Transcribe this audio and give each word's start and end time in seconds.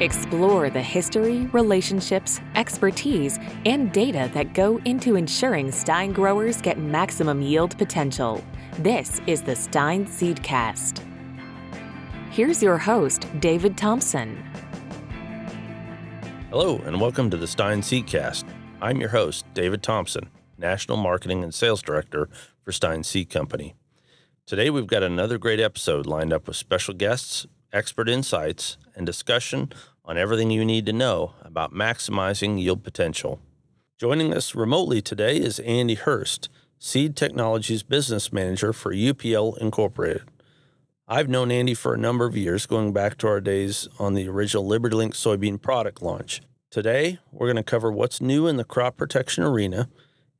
Explore 0.00 0.68
the 0.68 0.82
history, 0.82 1.46
relationships, 1.52 2.42
expertise, 2.54 3.38
and 3.64 3.90
data 3.92 4.30
that 4.34 4.52
go 4.52 4.78
into 4.84 5.16
ensuring 5.16 5.72
Stine 5.72 6.12
growers 6.12 6.60
get 6.60 6.78
maximum 6.78 7.40
yield 7.40 7.78
potential. 7.78 8.44
This 8.80 9.22
is 9.26 9.40
the 9.40 9.56
Stine 9.56 10.04
Seedcast. 10.04 11.02
Here's 12.30 12.62
your 12.62 12.76
host, 12.76 13.26
David 13.40 13.78
Thompson. 13.78 14.36
Hello, 16.50 16.76
and 16.84 17.00
welcome 17.00 17.30
to 17.30 17.38
the 17.38 17.46
Stine 17.46 17.80
Seedcast. 17.80 18.44
I'm 18.82 19.00
your 19.00 19.08
host, 19.08 19.46
David 19.54 19.82
Thompson, 19.82 20.28
National 20.58 20.98
Marketing 20.98 21.42
and 21.42 21.54
Sales 21.54 21.80
Director 21.80 22.28
for 22.60 22.70
Stine 22.70 23.02
Seed 23.02 23.30
Company. 23.30 23.74
Today, 24.44 24.68
we've 24.68 24.86
got 24.86 25.02
another 25.02 25.38
great 25.38 25.58
episode 25.58 26.04
lined 26.04 26.34
up 26.34 26.48
with 26.48 26.56
special 26.56 26.92
guests, 26.92 27.46
expert 27.72 28.10
insights, 28.10 28.76
and 28.96 29.06
discussion 29.06 29.72
on 30.04 30.18
everything 30.18 30.50
you 30.50 30.64
need 30.64 30.86
to 30.86 30.92
know 30.92 31.34
about 31.42 31.72
maximizing 31.72 32.60
yield 32.60 32.82
potential. 32.82 33.40
Joining 33.98 34.34
us 34.34 34.54
remotely 34.54 35.00
today 35.00 35.36
is 35.36 35.58
Andy 35.60 35.94
Hurst, 35.94 36.48
Seed 36.78 37.14
Technologies 37.14 37.82
Business 37.82 38.32
Manager 38.32 38.72
for 38.72 38.92
UPL 38.92 39.56
Incorporated. 39.58 40.24
I've 41.08 41.28
known 41.28 41.52
Andy 41.52 41.74
for 41.74 41.94
a 41.94 41.98
number 41.98 42.26
of 42.26 42.36
years, 42.36 42.66
going 42.66 42.92
back 42.92 43.16
to 43.18 43.28
our 43.28 43.40
days 43.40 43.86
on 43.98 44.14
the 44.14 44.28
original 44.28 44.68
LibertyLink 44.68 45.12
soybean 45.12 45.62
product 45.62 46.02
launch. 46.02 46.42
Today, 46.70 47.20
we're 47.30 47.46
going 47.46 47.56
to 47.56 47.62
cover 47.62 47.92
what's 47.92 48.20
new 48.20 48.48
in 48.48 48.56
the 48.56 48.64
crop 48.64 48.96
protection 48.96 49.44
arena 49.44 49.88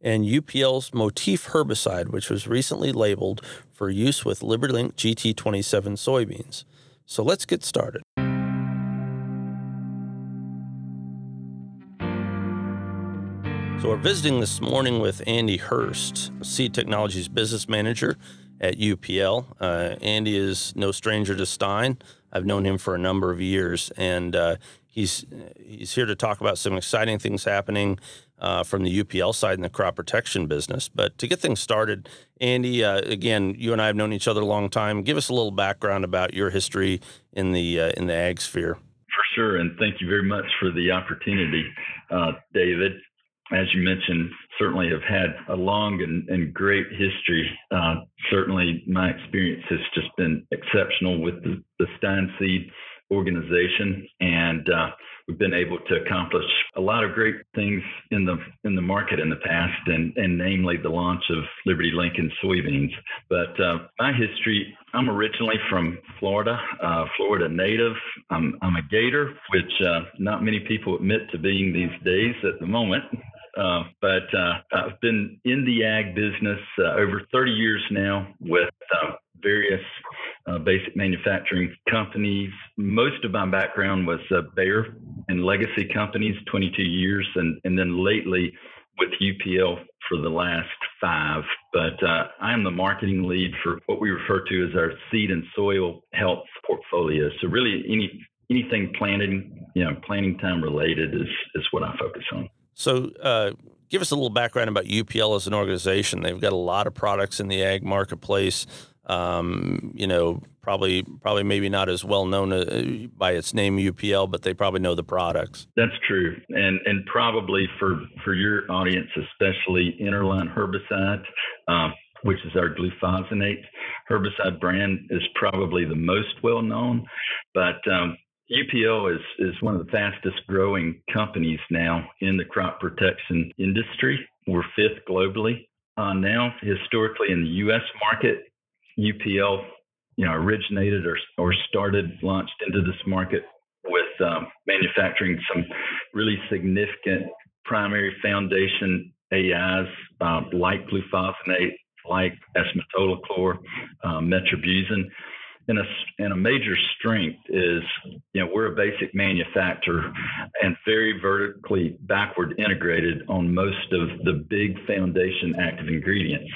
and 0.01 0.25
UPL's 0.25 0.93
Motif 0.93 1.49
herbicide, 1.49 2.09
which 2.09 2.29
was 2.29 2.47
recently 2.47 2.93
labeled 2.93 3.43
for 3.73 3.89
use 3.89 4.25
with 4.25 4.41
LibertyLink 4.41 4.95
GT27 4.95 5.93
soybeans. 5.93 6.65
So 7.07 7.23
let's 7.23 7.47
get 7.47 7.65
started. 7.65 8.03
So 13.87 13.91
we're 13.91 13.99
visiting 13.99 14.41
this 14.41 14.61
morning 14.61 14.99
with 14.99 15.23
Andy 15.29 15.59
Hurst, 15.59 16.33
Seed 16.43 16.75
Technologies 16.75 17.29
Business 17.29 17.69
Manager 17.69 18.17
at 18.61 18.79
UPL. 18.79 19.47
Uh, 19.61 19.95
Andy 20.03 20.37
is 20.37 20.75
no 20.75 20.91
stranger 20.91 21.37
to 21.37 21.47
Stine. 21.47 21.99
I've 22.33 22.45
known 22.45 22.67
him 22.67 22.79
for 22.79 22.97
a 22.97 22.99
number 22.99 23.31
of 23.31 23.41
years, 23.41 23.93
and 23.97 24.35
uh, 24.35 24.57
he's 24.89 25.25
he's 25.65 25.95
here 25.95 26.05
to 26.05 26.17
talk 26.17 26.41
about 26.41 26.59
some 26.59 26.77
exciting 26.77 27.21
things 27.21 27.45
happening 27.45 28.01
uh, 28.41 28.65
from 28.65 28.83
the 28.83 29.05
UPL 29.05 29.33
side 29.33 29.55
in 29.55 29.63
the 29.63 29.71
crop 29.71 29.95
protection 29.95 30.49
business. 30.49 30.89
But 30.89 31.17
to 31.19 31.29
get 31.29 31.39
things 31.39 31.61
started, 31.61 32.09
Andy, 32.41 32.83
uh, 32.83 33.03
again, 33.03 33.55
you 33.57 33.73
and 33.73 33.81
I 33.81 33.87
have 33.87 33.95
known 33.95 34.13
each 34.13 34.27
other 34.27 34.41
a 34.41 34.47
long 34.47 34.69
time. 34.69 35.05
Give 35.05 35.17
us 35.17 35.29
a 35.29 35.33
little 35.33 35.53
background 35.53 36.03
about 36.03 36.35
your 36.35 36.51
history 36.51 37.01
in 37.35 37.53
the 37.53 37.81
uh, 37.83 37.93
in 37.97 38.09
the 38.09 38.15
ag 38.15 38.41
sphere. 38.41 38.79
For 39.15 39.25
sure, 39.37 39.57
and 39.59 39.79
thank 39.79 40.01
you 40.01 40.09
very 40.09 40.25
much 40.25 40.47
for 40.59 40.73
the 40.73 40.91
opportunity, 40.91 41.65
uh, 42.11 42.33
David 42.53 42.95
as 43.53 43.67
you 43.75 43.83
mentioned, 43.83 44.31
certainly 44.59 44.89
have 44.91 45.03
had 45.03 45.37
a 45.49 45.57
long 45.57 46.03
and, 46.03 46.29
and 46.29 46.53
great 46.53 46.87
history. 46.91 47.49
Uh, 47.71 47.97
certainly, 48.31 48.83
my 48.87 49.11
experience 49.11 49.65
has 49.69 49.79
just 49.95 50.09
been 50.17 50.47
exceptional 50.51 51.23
with 51.23 51.43
the, 51.45 51.63
the 51.79 51.87
Stine 51.99 52.33
Seed 52.39 52.71
organization, 53.13 54.07
and 54.21 54.69
uh, 54.69 54.91
we've 55.29 55.39
been 55.39 55.55
able 55.55 55.79
to 55.79 55.95
accomplish 55.97 56.45
a 56.77 56.81
lot 56.81 57.05
of 57.05 57.13
great 57.13 57.37
things 57.55 57.83
in 58.11 58.25
the 58.25 58.37
in 58.65 58.75
the 58.75 58.83
market 58.83 59.21
in 59.21 59.31
the 59.31 59.41
past, 59.45 59.81
and 59.87 60.13
and 60.17 60.37
namely 60.37 60.77
the 60.77 60.89
launch 60.89 61.23
of 61.31 61.45
LibertyLink 61.69 62.19
soybeans. 62.43 62.91
But 63.29 63.61
uh, 63.61 63.87
my 64.01 64.13
history, 64.13 64.77
I'm 64.93 65.11
originally 65.11 65.57
from 65.69 65.99
Florida, 66.19 66.59
uh, 66.83 67.05
Florida 67.17 67.49
native. 67.49 67.95
I'm, 68.31 68.59
I'm 68.63 68.77
a 68.77 68.83
Gator, 68.91 69.35
which 69.53 69.73
uh, 69.87 70.01
not 70.19 70.43
many 70.43 70.61
people 70.61 70.97
admit 70.97 71.31
to 71.33 71.39
being 71.39 71.73
these 71.73 71.91
days 72.05 72.35
at 72.45 72.59
the 72.61 72.67
moment. 72.67 73.05
Uh, 73.57 73.85
but 74.01 74.35
uh, 74.35 74.55
I've 74.73 75.01
been 75.01 75.41
in 75.45 75.65
the 75.65 75.85
ag 75.85 76.15
business 76.15 76.61
uh, 76.79 76.93
over 76.93 77.23
30 77.33 77.51
years 77.51 77.83
now 77.91 78.29
with 78.41 78.69
uh, 79.03 79.13
various 79.43 79.81
uh, 80.47 80.59
basic 80.59 80.95
manufacturing 80.95 81.75
companies. 81.91 82.51
Most 82.77 83.25
of 83.25 83.33
my 83.33 83.47
background 83.47 84.07
was 84.07 84.21
Bayer 84.55 84.97
and 85.29 85.45
legacy 85.45 85.89
companies, 85.93 86.37
22 86.51 86.83
years, 86.83 87.27
and, 87.37 87.59
and 87.65 87.79
then 87.79 88.05
lately 88.05 88.53
with 88.99 89.11
UPL 89.21 89.79
for 90.09 90.19
the 90.19 90.29
last 90.29 90.69
five. 91.01 91.43
But 91.73 92.03
I 92.03 92.53
am 92.53 92.63
the 92.63 92.71
marketing 92.71 93.25
lead 93.25 93.53
for 93.63 93.81
what 93.87 94.01
we 94.01 94.11
refer 94.11 94.45
to 94.45 94.69
as 94.69 94.77
our 94.77 94.93
seed 95.11 95.31
and 95.31 95.45
soil 95.55 96.03
health 96.13 96.45
portfolio. 96.67 97.31
So 97.41 97.49
really, 97.49 97.85
any 97.89 98.27
anything 98.51 98.93
planting, 98.99 99.67
you 99.75 99.85
know, 99.85 99.97
planting 100.07 100.39
time 100.39 100.63
related 100.63 101.15
is 101.15 101.29
is 101.55 101.67
what 101.71 101.83
I 101.83 101.95
focus 101.99 102.25
on. 102.33 102.49
So, 102.79 103.11
uh, 103.23 103.53
give 103.89 104.03
us 104.03 104.11
a 104.11 104.15
little 104.15 104.29
background 104.31 104.69
about 104.69 104.85
UPL 104.85 105.35
as 105.35 105.47
an 105.47 105.55
organization. 105.55 106.23
They've 106.23 106.41
got 106.41 106.53
a 106.53 106.57
lot 106.57 106.87
of 106.87 106.93
products 106.93 107.41
in 107.41 107.49
the 107.49 107.65
ag 107.65 107.83
marketplace. 107.83 108.67
Um, 109.07 109.93
you 109.95 110.07
know, 110.07 110.43
probably, 110.61 111.03
probably 111.23 111.43
maybe 111.43 111.71
not 111.71 111.89
as 111.89 112.05
well 112.05 112.27
known 112.27 112.53
uh, 112.53 113.07
by 113.17 113.33
its 113.33 113.55
name 113.55 113.79
UPL, 113.79 114.31
but 114.31 114.43
they 114.43 114.53
probably 114.53 114.81
know 114.81 114.95
the 114.95 115.05
products. 115.05 115.69
That's 115.75 115.97
true, 116.07 116.37
and 116.51 116.81
and 116.85 117.07
probably 117.07 117.67
for 117.79 117.99
for 118.25 118.35
your 118.35 118.71
audience, 118.71 119.09
especially 119.17 119.97
Interline 120.01 120.55
herbicide. 120.55 121.23
Um, 121.69 121.95
which 122.23 122.39
is 122.45 122.57
our 122.57 122.75
glufosinate 122.75 123.63
herbicide 124.11 124.59
brand, 124.59 124.99
is 125.11 125.23
probably 125.35 125.85
the 125.85 125.95
most 125.95 126.35
well 126.43 126.63
known. 126.63 127.07
But 127.55 127.77
um, 127.91 128.17
UPL 128.51 129.15
is, 129.15 129.21
is 129.39 129.55
one 129.61 129.75
of 129.75 129.85
the 129.85 129.91
fastest 129.91 130.37
growing 130.47 131.01
companies 131.13 131.59
now 131.71 132.09
in 132.21 132.37
the 132.37 132.45
crop 132.45 132.81
protection 132.81 133.51
industry. 133.59 134.27
We're 134.47 134.63
fifth 134.77 135.05
globally. 135.09 135.67
Uh, 135.97 136.13
now, 136.13 136.55
historically 136.61 137.33
in 137.33 137.43
the 137.43 137.51
U.S. 137.67 137.83
market, 138.01 138.45
UPL, 138.99 139.65
you 140.17 140.27
know, 140.27 140.33
originated 140.33 141.07
or, 141.07 141.19
or 141.39 141.55
started, 141.69 142.19
launched 142.23 142.55
into 142.67 142.81
this 142.83 143.01
market 143.07 143.43
with 143.85 144.21
um, 144.21 144.47
manufacturing 144.67 145.41
some 145.53 145.65
really 146.15 146.39
significant 146.51 147.27
primary 147.65 148.15
foundation 148.23 149.13
AIs 149.33 149.89
uh, 150.21 150.43
like 150.53 150.87
glufosinate, 150.87 151.75
like 152.09 152.33
S-metolachlor, 152.55 153.59
uh, 154.05 154.21
metribuzin 154.21 155.05
and 155.69 155.79
a, 155.79 155.85
and 156.19 156.33
a 156.33 156.37
major 156.37 156.77
strength 156.99 157.41
is, 157.49 157.83
you 158.33 158.41
know, 158.41 158.49
we're 158.53 158.73
a 158.73 158.77
basic 158.77 159.15
manufacturer 159.15 160.13
and 160.63 160.77
very 160.87 161.19
vertically 161.21 161.97
backward 162.03 162.55
integrated 162.59 163.23
on 163.29 163.53
most 163.53 163.93
of 163.93 164.09
the 164.25 164.45
big 164.49 164.77
foundation 164.87 165.55
active 165.59 165.89
ingredients. 165.89 166.51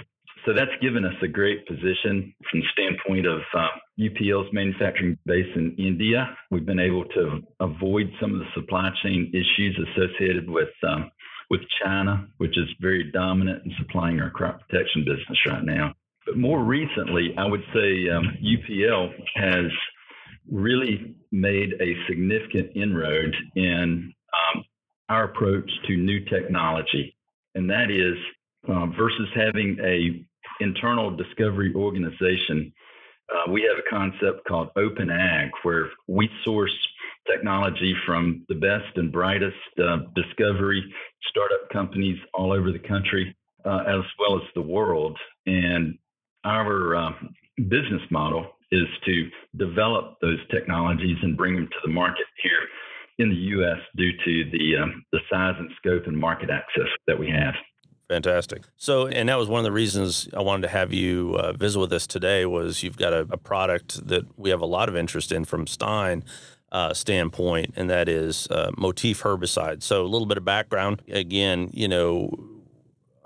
So 0.47 0.55
that's 0.55 0.71
given 0.81 1.05
us 1.05 1.15
a 1.23 1.29
great 1.29 1.67
position 1.67 2.35
from 2.51 2.61
the 2.61 2.67
standpoint 2.73 3.27
of 3.27 3.41
uh, 3.55 3.69
UPL's 3.99 4.49
manufacturing 4.53 5.19
base 5.27 5.51
in 5.55 5.75
India. 5.77 6.35
We've 6.51 6.65
been 6.65 6.81
able 6.81 7.05
to 7.05 7.43
avoid 7.61 8.11
some 8.21 8.33
of 8.33 8.41
the 8.41 8.47
supply 8.55 8.91
chain 9.03 9.31
issues 9.35 9.79
associated 9.93 10.49
with 10.49 10.71
um, 10.89 11.11
with 11.51 11.61
China, 11.83 12.29
which 12.39 12.57
is 12.57 12.69
very 12.81 13.11
dominant 13.11 13.65
in 13.67 13.73
supplying 13.77 14.21
our 14.21 14.31
crop 14.31 14.61
protection 14.61 15.05
business 15.05 15.39
right 15.47 15.65
now. 15.65 15.93
More 16.37 16.63
recently, 16.63 17.35
I 17.37 17.47
would 17.47 17.63
say 17.75 18.09
um, 18.09 18.37
UPL 18.43 19.13
has 19.35 19.71
really 20.51 21.15
made 21.33 21.75
a 21.81 21.95
significant 22.09 22.71
inroad 22.75 23.35
in 23.57 24.13
um, 24.33 24.65
our 25.09 25.25
approach 25.25 25.71
to 25.87 25.97
new 25.97 26.25
technology, 26.25 27.17
and 27.55 27.69
that 27.71 27.91
is 27.91 28.17
uh, 28.69 28.87
versus 28.87 29.29
having 29.35 29.79
a 29.83 30.25
internal 30.63 31.11
discovery 31.17 31.73
organization. 31.75 32.73
Uh, 33.33 33.51
we 33.51 33.63
have 33.63 33.79
a 33.79 33.89
concept 33.89 34.47
called 34.47 34.69
Open 34.77 35.11
Ag, 35.11 35.51
where 35.63 35.91
we 36.09 36.29
source 36.45 36.77
technology 37.31 37.95
from 38.07 38.45
the 38.49 38.55
best 38.55 38.97
and 38.97 39.13
brightest 39.13 39.57
uh, 39.83 39.99
discovery 40.15 40.83
startup 41.29 41.69
companies 41.73 42.19
all 42.35 42.53
over 42.53 42.73
the 42.73 42.79
country, 42.79 43.37
uh, 43.65 43.85
as 43.87 44.03
well 44.19 44.37
as 44.37 44.43
the 44.55 44.63
world. 44.63 45.19
And 45.47 45.99
our 46.45 46.97
uh, 46.97 47.11
business 47.69 48.03
model 48.11 48.47
is 48.73 48.87
to 49.05 49.29
develop 49.57 50.17
those 50.21 50.39
technologies 50.51 51.17
and 51.23 51.37
bring 51.37 51.55
them 51.57 51.67
to 51.67 51.79
the 51.85 51.93
market 51.93 52.27
here 52.43 52.69
in 53.19 53.29
the 53.29 53.37
U.S. 53.37 53.79
due 53.97 54.13
to 54.13 54.51
the 54.51 54.83
um, 54.83 55.05
the 55.13 55.19
size 55.31 55.55
and 55.59 55.71
scope 55.77 56.07
and 56.07 56.17
market 56.17 56.51
access 56.51 56.89
that 57.07 57.19
we 57.19 57.29
have. 57.29 57.55
Fantastic. 58.09 58.65
So, 58.77 59.07
and 59.07 59.29
that 59.29 59.39
was 59.39 59.49
one 59.49 59.61
of 59.61 59.65
the 59.65 59.73
reasons 59.73 60.29
I 60.35 60.41
wanted 60.41 60.63
to 60.63 60.69
have 60.69 60.93
you 60.93 61.37
uh, 61.39 61.53
visit 61.53 61.79
with 61.79 61.93
us 61.93 62.07
today. 62.07 62.47
Was 62.47 62.83
you've 62.83 62.97
got 62.97 63.13
a, 63.13 63.21
a, 63.31 63.37
product 63.37 64.07
that 64.09 64.27
we 64.37 64.51
have 64.51 64.61
a 64.61 64.67
lot 64.67 64.89
of 64.89 64.97
interest 64.97 65.33
in 65.33 65.45
from 65.45 65.67
Stine. 65.67 66.25
Uh, 66.73 66.95
standpoint, 66.95 67.75
and 67.75 67.91
that 67.91 68.09
is 68.09 68.47
uh, 68.47 68.71
Motif 68.79 69.25
herbicide. 69.25 69.83
So, 69.83 70.05
a 70.05 70.07
little 70.07 70.25
bit 70.25 70.39
of 70.39 70.45
background. 70.45 71.03
Again, 71.09 71.69
you 71.73 71.89
know, 71.89 72.31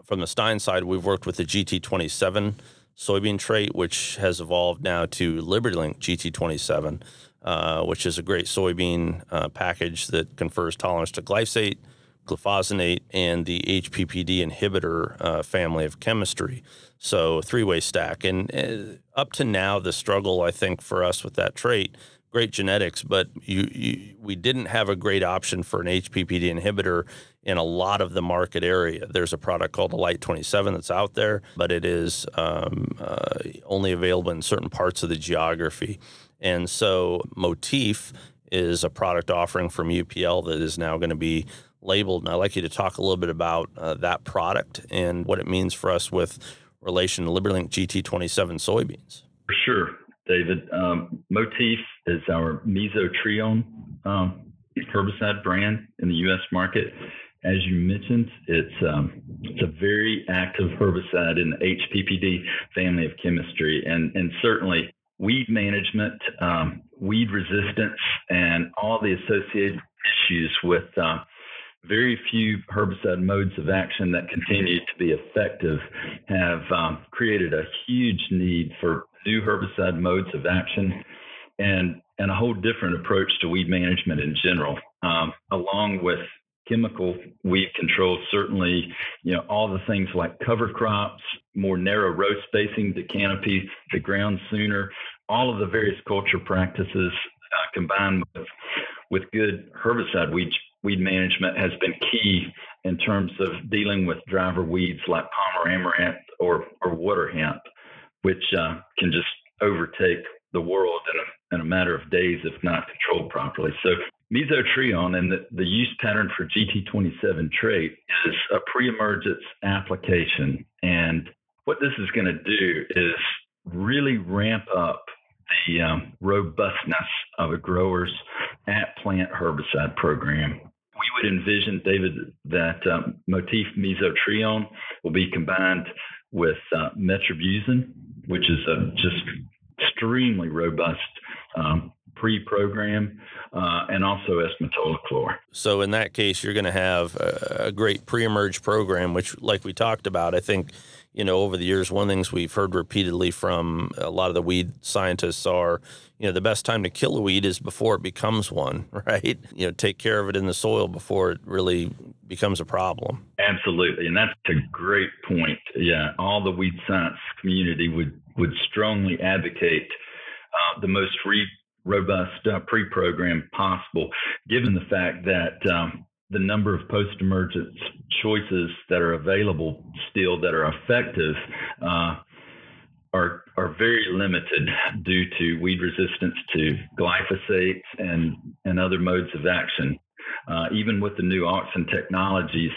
from 0.02 0.20
the 0.20 0.26
Stine 0.26 0.58
side, 0.61 0.84
we've 0.84 1.05
worked 1.05 1.26
with 1.26 1.37
the 1.37 1.44
GT27 1.44 2.55
soybean 2.96 3.38
trait, 3.38 3.75
which 3.75 4.17
has 4.17 4.41
evolved 4.41 4.82
now 4.82 5.06
to 5.06 5.43
LibertyLink 5.43 5.99
GT27, 5.99 7.02
uh, 7.43 7.82
which 7.85 8.06
is 8.06 8.19
a 8.19 8.23
great 8.23 8.46
soybean 8.46 9.23
uh, 9.31 9.49
package 9.49 10.08
that 10.08 10.37
confers 10.37 10.76
tolerance 10.76 11.11
to 11.12 11.23
glyphosate, 11.23 11.79
glufosinate, 12.26 13.00
and 13.12 13.46
the 13.46 13.61
HPPD 13.67 14.46
inhibitor 14.46 15.17
uh, 15.20 15.43
family 15.43 15.85
of 15.85 16.00
chemistry. 16.00 16.62
So 16.99 17.43
three 17.43 17.64
way 17.64 17.81
stack. 17.81 18.25
And 18.25 18.55
uh, 18.55 19.19
up 19.19 19.32
to 19.32 19.44
now, 19.44 19.79
the 19.79 19.93
struggle 19.93 20.40
I 20.40 20.50
think 20.50 20.81
for 20.81 21.05
us 21.05 21.23
with 21.23 21.35
that 21.35 21.55
trait 21.55 21.94
great 22.35 22.51
genetics, 22.51 23.05
but 23.05 23.29
you, 23.43 23.69
you, 23.71 24.17
we 24.21 24.35
didn't 24.35 24.67
have 24.67 24.89
a 24.89 24.97
great 24.97 25.23
option 25.23 25.63
for 25.63 25.81
an 25.81 25.87
HPPD 25.87 26.53
inhibitor 26.53 27.07
in 27.45 27.57
a 27.59 27.63
lot 27.63 28.01
of 28.01 28.13
the 28.13 28.21
market 28.21 28.65
area. 28.65 29.07
There's 29.07 29.33
a 29.33 29.39
product 29.39 29.73
called 29.73 29.93
the 29.93 29.97
Alite 29.97 30.19
27 30.19 30.75
that's 30.75 30.91
out 30.91 31.15
there, 31.15 31.43
but 31.57 31.71
it 31.71 31.85
is 31.85 32.27
um, 32.35 32.97
uh, 32.99 33.39
only 33.67 33.93
available 33.93 34.33
in 34.33 34.43
certain 34.43 34.69
parts 34.69 35.05
of 35.05 35.11
the 35.11 35.17
geography. 35.17 36.01
And 36.41 36.69
so 36.69 37.23
Motif 37.37 38.13
is 38.51 38.83
a 38.83 38.91
product 38.91 39.31
offering 39.31 39.69
from 39.69 39.89
UPL 39.89 40.45
that 40.47 40.61
is 40.61 40.77
now 40.77 40.99
going 40.99 41.11
to 41.11 41.17
be 41.17 41.47
labeled. 41.83 42.25
And 42.25 42.31
I'd 42.31 42.37
like 42.37 42.57
you 42.57 42.63
to 42.63 42.69
talk 42.69 42.99
a 42.99 43.01
little 43.01 43.17
bit 43.17 43.31
about 43.31 43.71
uh, 43.77 43.95
that 43.95 44.25
product 44.25 44.85
and 44.91 45.25
what 45.25 45.39
it 45.39 45.47
means 45.47 45.73
for 45.73 45.89
us 45.89 46.11
with 46.11 46.41
relation 46.81 47.27
to 47.27 47.31
LibertyLink 47.31 47.69
GT27 47.69 48.55
soybeans. 48.55 49.23
For 49.47 49.55
sure. 49.65 49.91
David. 50.27 50.69
Um, 50.73 51.23
Motif 51.31 51.79
is 52.06 52.21
our 52.31 52.62
mesotrione 52.67 53.65
um, 54.05 54.53
herbicide 54.95 55.43
brand 55.43 55.87
in 56.01 56.09
the 56.09 56.15
U.S. 56.15 56.41
market. 56.53 56.93
As 57.45 57.56
you 57.67 57.77
mentioned, 57.77 58.31
it's 58.49 58.75
um, 58.89 59.23
it's 59.43 59.62
a 59.62 59.79
very 59.79 60.25
active 60.31 60.71
herbicide 60.81 61.41
in 61.41 61.51
the 61.51 61.56
HPPD 61.56 62.43
family 62.75 63.05
of 63.05 63.12
chemistry, 63.23 63.85
and 63.87 64.15
and 64.17 64.33
certainly 64.41 64.95
weed 65.19 65.47
management, 65.49 66.21
um, 66.41 66.83
weed 66.99 67.29
resistance, 67.31 67.99
and 68.31 68.71
all 68.83 68.99
the 69.00 69.12
associated 69.12 69.79
issues 70.29 70.57
with 70.65 70.85
uh, 70.97 71.19
very 71.87 72.19
few 72.31 72.59
herbicide 72.75 73.23
modes 73.23 73.53
of 73.59 73.69
action 73.69 74.11
that 74.12 74.29
continue 74.31 74.79
to 74.79 74.99
be 74.99 75.11
effective 75.12 75.79
have 76.29 76.62
um, 76.75 77.05
created 77.11 77.53
a 77.53 77.62
huge 77.87 78.21
need 78.31 78.73
for 78.81 79.05
new 79.27 79.43
herbicide 79.43 80.00
modes 80.00 80.29
of 80.35 80.47
action 80.47 81.05
and 81.59 82.01
and 82.19 82.31
a 82.31 82.35
whole 82.35 82.55
different 82.55 82.97
approach 82.97 83.31
to 83.41 83.49
weed 83.49 83.69
management 83.69 84.21
in 84.21 84.37
general, 84.43 84.79
um, 85.03 85.33
along 85.51 86.01
with 86.03 86.21
chemical 86.69 87.17
weed 87.43 87.69
control. 87.75 88.19
Certainly, 88.31 88.93
you 89.23 89.33
know 89.35 89.41
all 89.49 89.69
the 89.69 89.85
things 89.87 90.09
like 90.15 90.39
cover 90.41 90.69
crops, 90.69 91.23
more 91.55 91.77
narrow 91.77 92.11
row 92.11 92.29
spacing, 92.49 92.93
the 92.95 93.05
canopy, 93.05 93.69
the 93.93 94.01
ground 94.01 94.39
sooner, 94.51 94.91
all 95.29 95.53
of 95.53 95.59
the 95.61 95.67
various 95.67 96.01
culture 96.06 96.39
practices 96.39 97.12
uh, 97.12 97.67
combined 97.73 98.25
with 98.35 98.47
with 99.11 99.23
good 99.33 99.71
herbicide 99.73 100.33
weed 100.33 100.53
weed 100.83 101.00
management 101.00 101.57
has 101.57 101.71
been 101.81 101.95
key 102.12 102.47
in 102.85 102.99
terms 102.99 103.33
of 103.41 103.71
dealing 103.71 104.07
with 104.07 104.19
driver 104.29 104.62
weeds 104.62 105.00
like 105.09 105.25
Palmer 105.31 105.71
amaranth 105.71 106.19
or 106.39 106.67
or 106.83 106.95
water 106.95 107.31
hemp 107.31 107.61
which 108.25 108.43
uh, 108.59 108.81
can 108.99 109.12
just 109.12 109.27
overtake 109.61 110.25
the 110.55 110.61
world 110.61 111.01
in 111.12 111.21
a, 111.21 111.55
in 111.56 111.61
a 111.61 111.69
matter 111.69 111.95
of 111.95 112.11
days 112.11 112.41
if 112.45 112.62
not 112.62 112.87
controlled 112.89 113.31
properly. 113.31 113.73
So 113.83 113.91
mesotrione 114.33 115.19
and 115.19 115.31
the, 115.31 115.47
the 115.53 115.67
use 115.67 115.95
pattern 116.01 116.31
for 116.35 116.47
GT27 116.47 117.53
trait 117.53 117.93
is 118.27 118.35
a 118.55 118.59
pre-emergence 118.73 119.43
application. 119.62 120.65
And 120.83 121.29
what 121.67 121.79
this 121.81 121.93
is 121.99 122.11
going 122.12 122.27
to 122.27 122.43
do 122.43 122.85
is 122.91 123.15
really 123.67 124.17
ramp 124.17 124.65
up 124.75 125.05
the 125.67 125.83
um, 125.83 126.12
robustness 126.21 127.09
of 127.39 127.53
a 127.53 127.59
grower's 127.59 128.12
at 128.67 128.97
plant 129.03 129.31
herbicide 129.31 129.95
program. 129.97 130.61
We 130.99 131.29
would 131.29 131.33
envision, 131.33 131.83
David, 131.85 132.12
that 132.47 132.81
um, 132.91 133.17
Motif 133.27 133.67
mesotrione 133.77 134.67
will 135.03 135.11
be 135.11 135.31
combined 135.33 135.87
with 136.33 136.57
uh, 136.75 136.91
metribuzin, 136.99 137.93
which 138.27 138.43
is 138.43 138.59
a 138.69 138.91
just 138.97 139.23
extremely 139.79 140.49
robust 140.49 141.00
um, 141.56 141.93
pre-program, 142.25 143.21
uh, 143.53 143.87
and 143.91 144.03
also 144.03 144.38
S-metolachlor. 144.38 145.37
So 145.53 145.82
in 145.82 145.91
that 145.91 146.15
case, 146.15 146.43
you're 146.43 146.55
going 146.55 146.65
to 146.65 146.73
have 146.73 147.15
a, 147.17 147.67
a 147.67 147.73
great 147.73 148.06
pre-emerge 148.06 148.62
program, 148.62 149.12
which, 149.12 149.38
like 149.43 149.62
we 149.62 149.75
talked 149.75 150.06
about, 150.06 150.35
I 150.35 150.41
think 150.41 150.71
you 151.15 151.25
know, 151.25 151.43
over 151.43 151.56
the 151.56 151.65
years, 151.65 151.93
one 151.93 152.03
of 152.03 152.09
the 152.09 152.15
things 152.15 152.32
we've 152.32 152.53
heard 152.53 152.75
repeatedly 152.75 153.31
from 153.31 153.93
a 153.99 154.11
lot 154.11 154.29
of 154.29 154.35
the 154.35 154.43
weed 154.43 154.73
scientists 154.85 155.47
are, 155.47 155.81
you 156.19 156.26
know, 156.26 156.32
the 156.32 156.41
best 156.41 156.65
time 156.65 156.82
to 156.82 156.91
kill 156.91 157.17
a 157.17 157.21
weed 157.21 157.44
is 157.44 157.61
before 157.61 157.94
it 157.94 158.03
becomes 158.03 158.50
one, 158.50 158.87
right? 159.06 159.38
You 159.55 159.67
know, 159.67 159.71
take 159.71 159.99
care 159.99 160.19
of 160.19 160.29
it 160.29 160.37
in 160.37 160.47
the 160.47 160.55
soil 160.55 160.88
before 160.88 161.31
it 161.31 161.41
really 161.44 161.93
becomes 162.26 162.61
a 162.61 162.65
problem. 162.65 163.25
Absolutely. 163.38 164.09
And 164.09 164.17
that's 164.17 164.32
a 164.49 164.55
great 164.73 165.11
point. 165.29 165.61
Yeah. 165.76 166.12
All 166.19 166.43
the 166.43 166.50
weed 166.50 166.75
science 166.88 167.19
community 167.41 167.88
would, 167.88 168.21
would 168.37 168.53
strongly 168.69 169.21
advocate 169.21 169.88
uh, 170.53 170.81
the 170.81 170.88
most 170.88 171.15
re- 171.25 171.47
robust 171.85 172.47
uh, 172.53 172.61
pre 172.67 172.85
program 172.91 173.49
possible, 173.53 174.09
given 174.49 174.75
the 174.75 174.87
fact 174.91 175.25
that 175.25 175.71
um, 175.71 176.07
the 176.31 176.39
number 176.39 176.75
of 176.75 176.89
post 176.89 177.21
emergence 177.21 177.77
choices 178.23 178.71
that 178.89 179.01
are 179.01 179.15
available 179.15 179.85
still 180.11 180.41
that 180.41 180.55
are 180.55 180.73
effective 180.73 181.35
uh, 181.83 182.17
are 183.13 183.45
are 183.57 183.75
very 183.79 184.07
limited 184.11 184.69
due 185.05 185.25
to 185.39 185.61
weed 185.63 185.79
resistance 185.81 186.35
to 186.53 186.77
glyphosate 186.99 187.81
and 187.99 188.35
and 188.65 188.81
other 188.81 188.99
modes 188.99 189.31
of 189.35 189.47
action. 189.47 189.99
Uh, 190.49 190.67
even 190.75 191.01
with 191.01 191.17
the 191.17 191.23
new 191.23 191.43
auxin 191.43 191.89
technologies, 191.91 192.73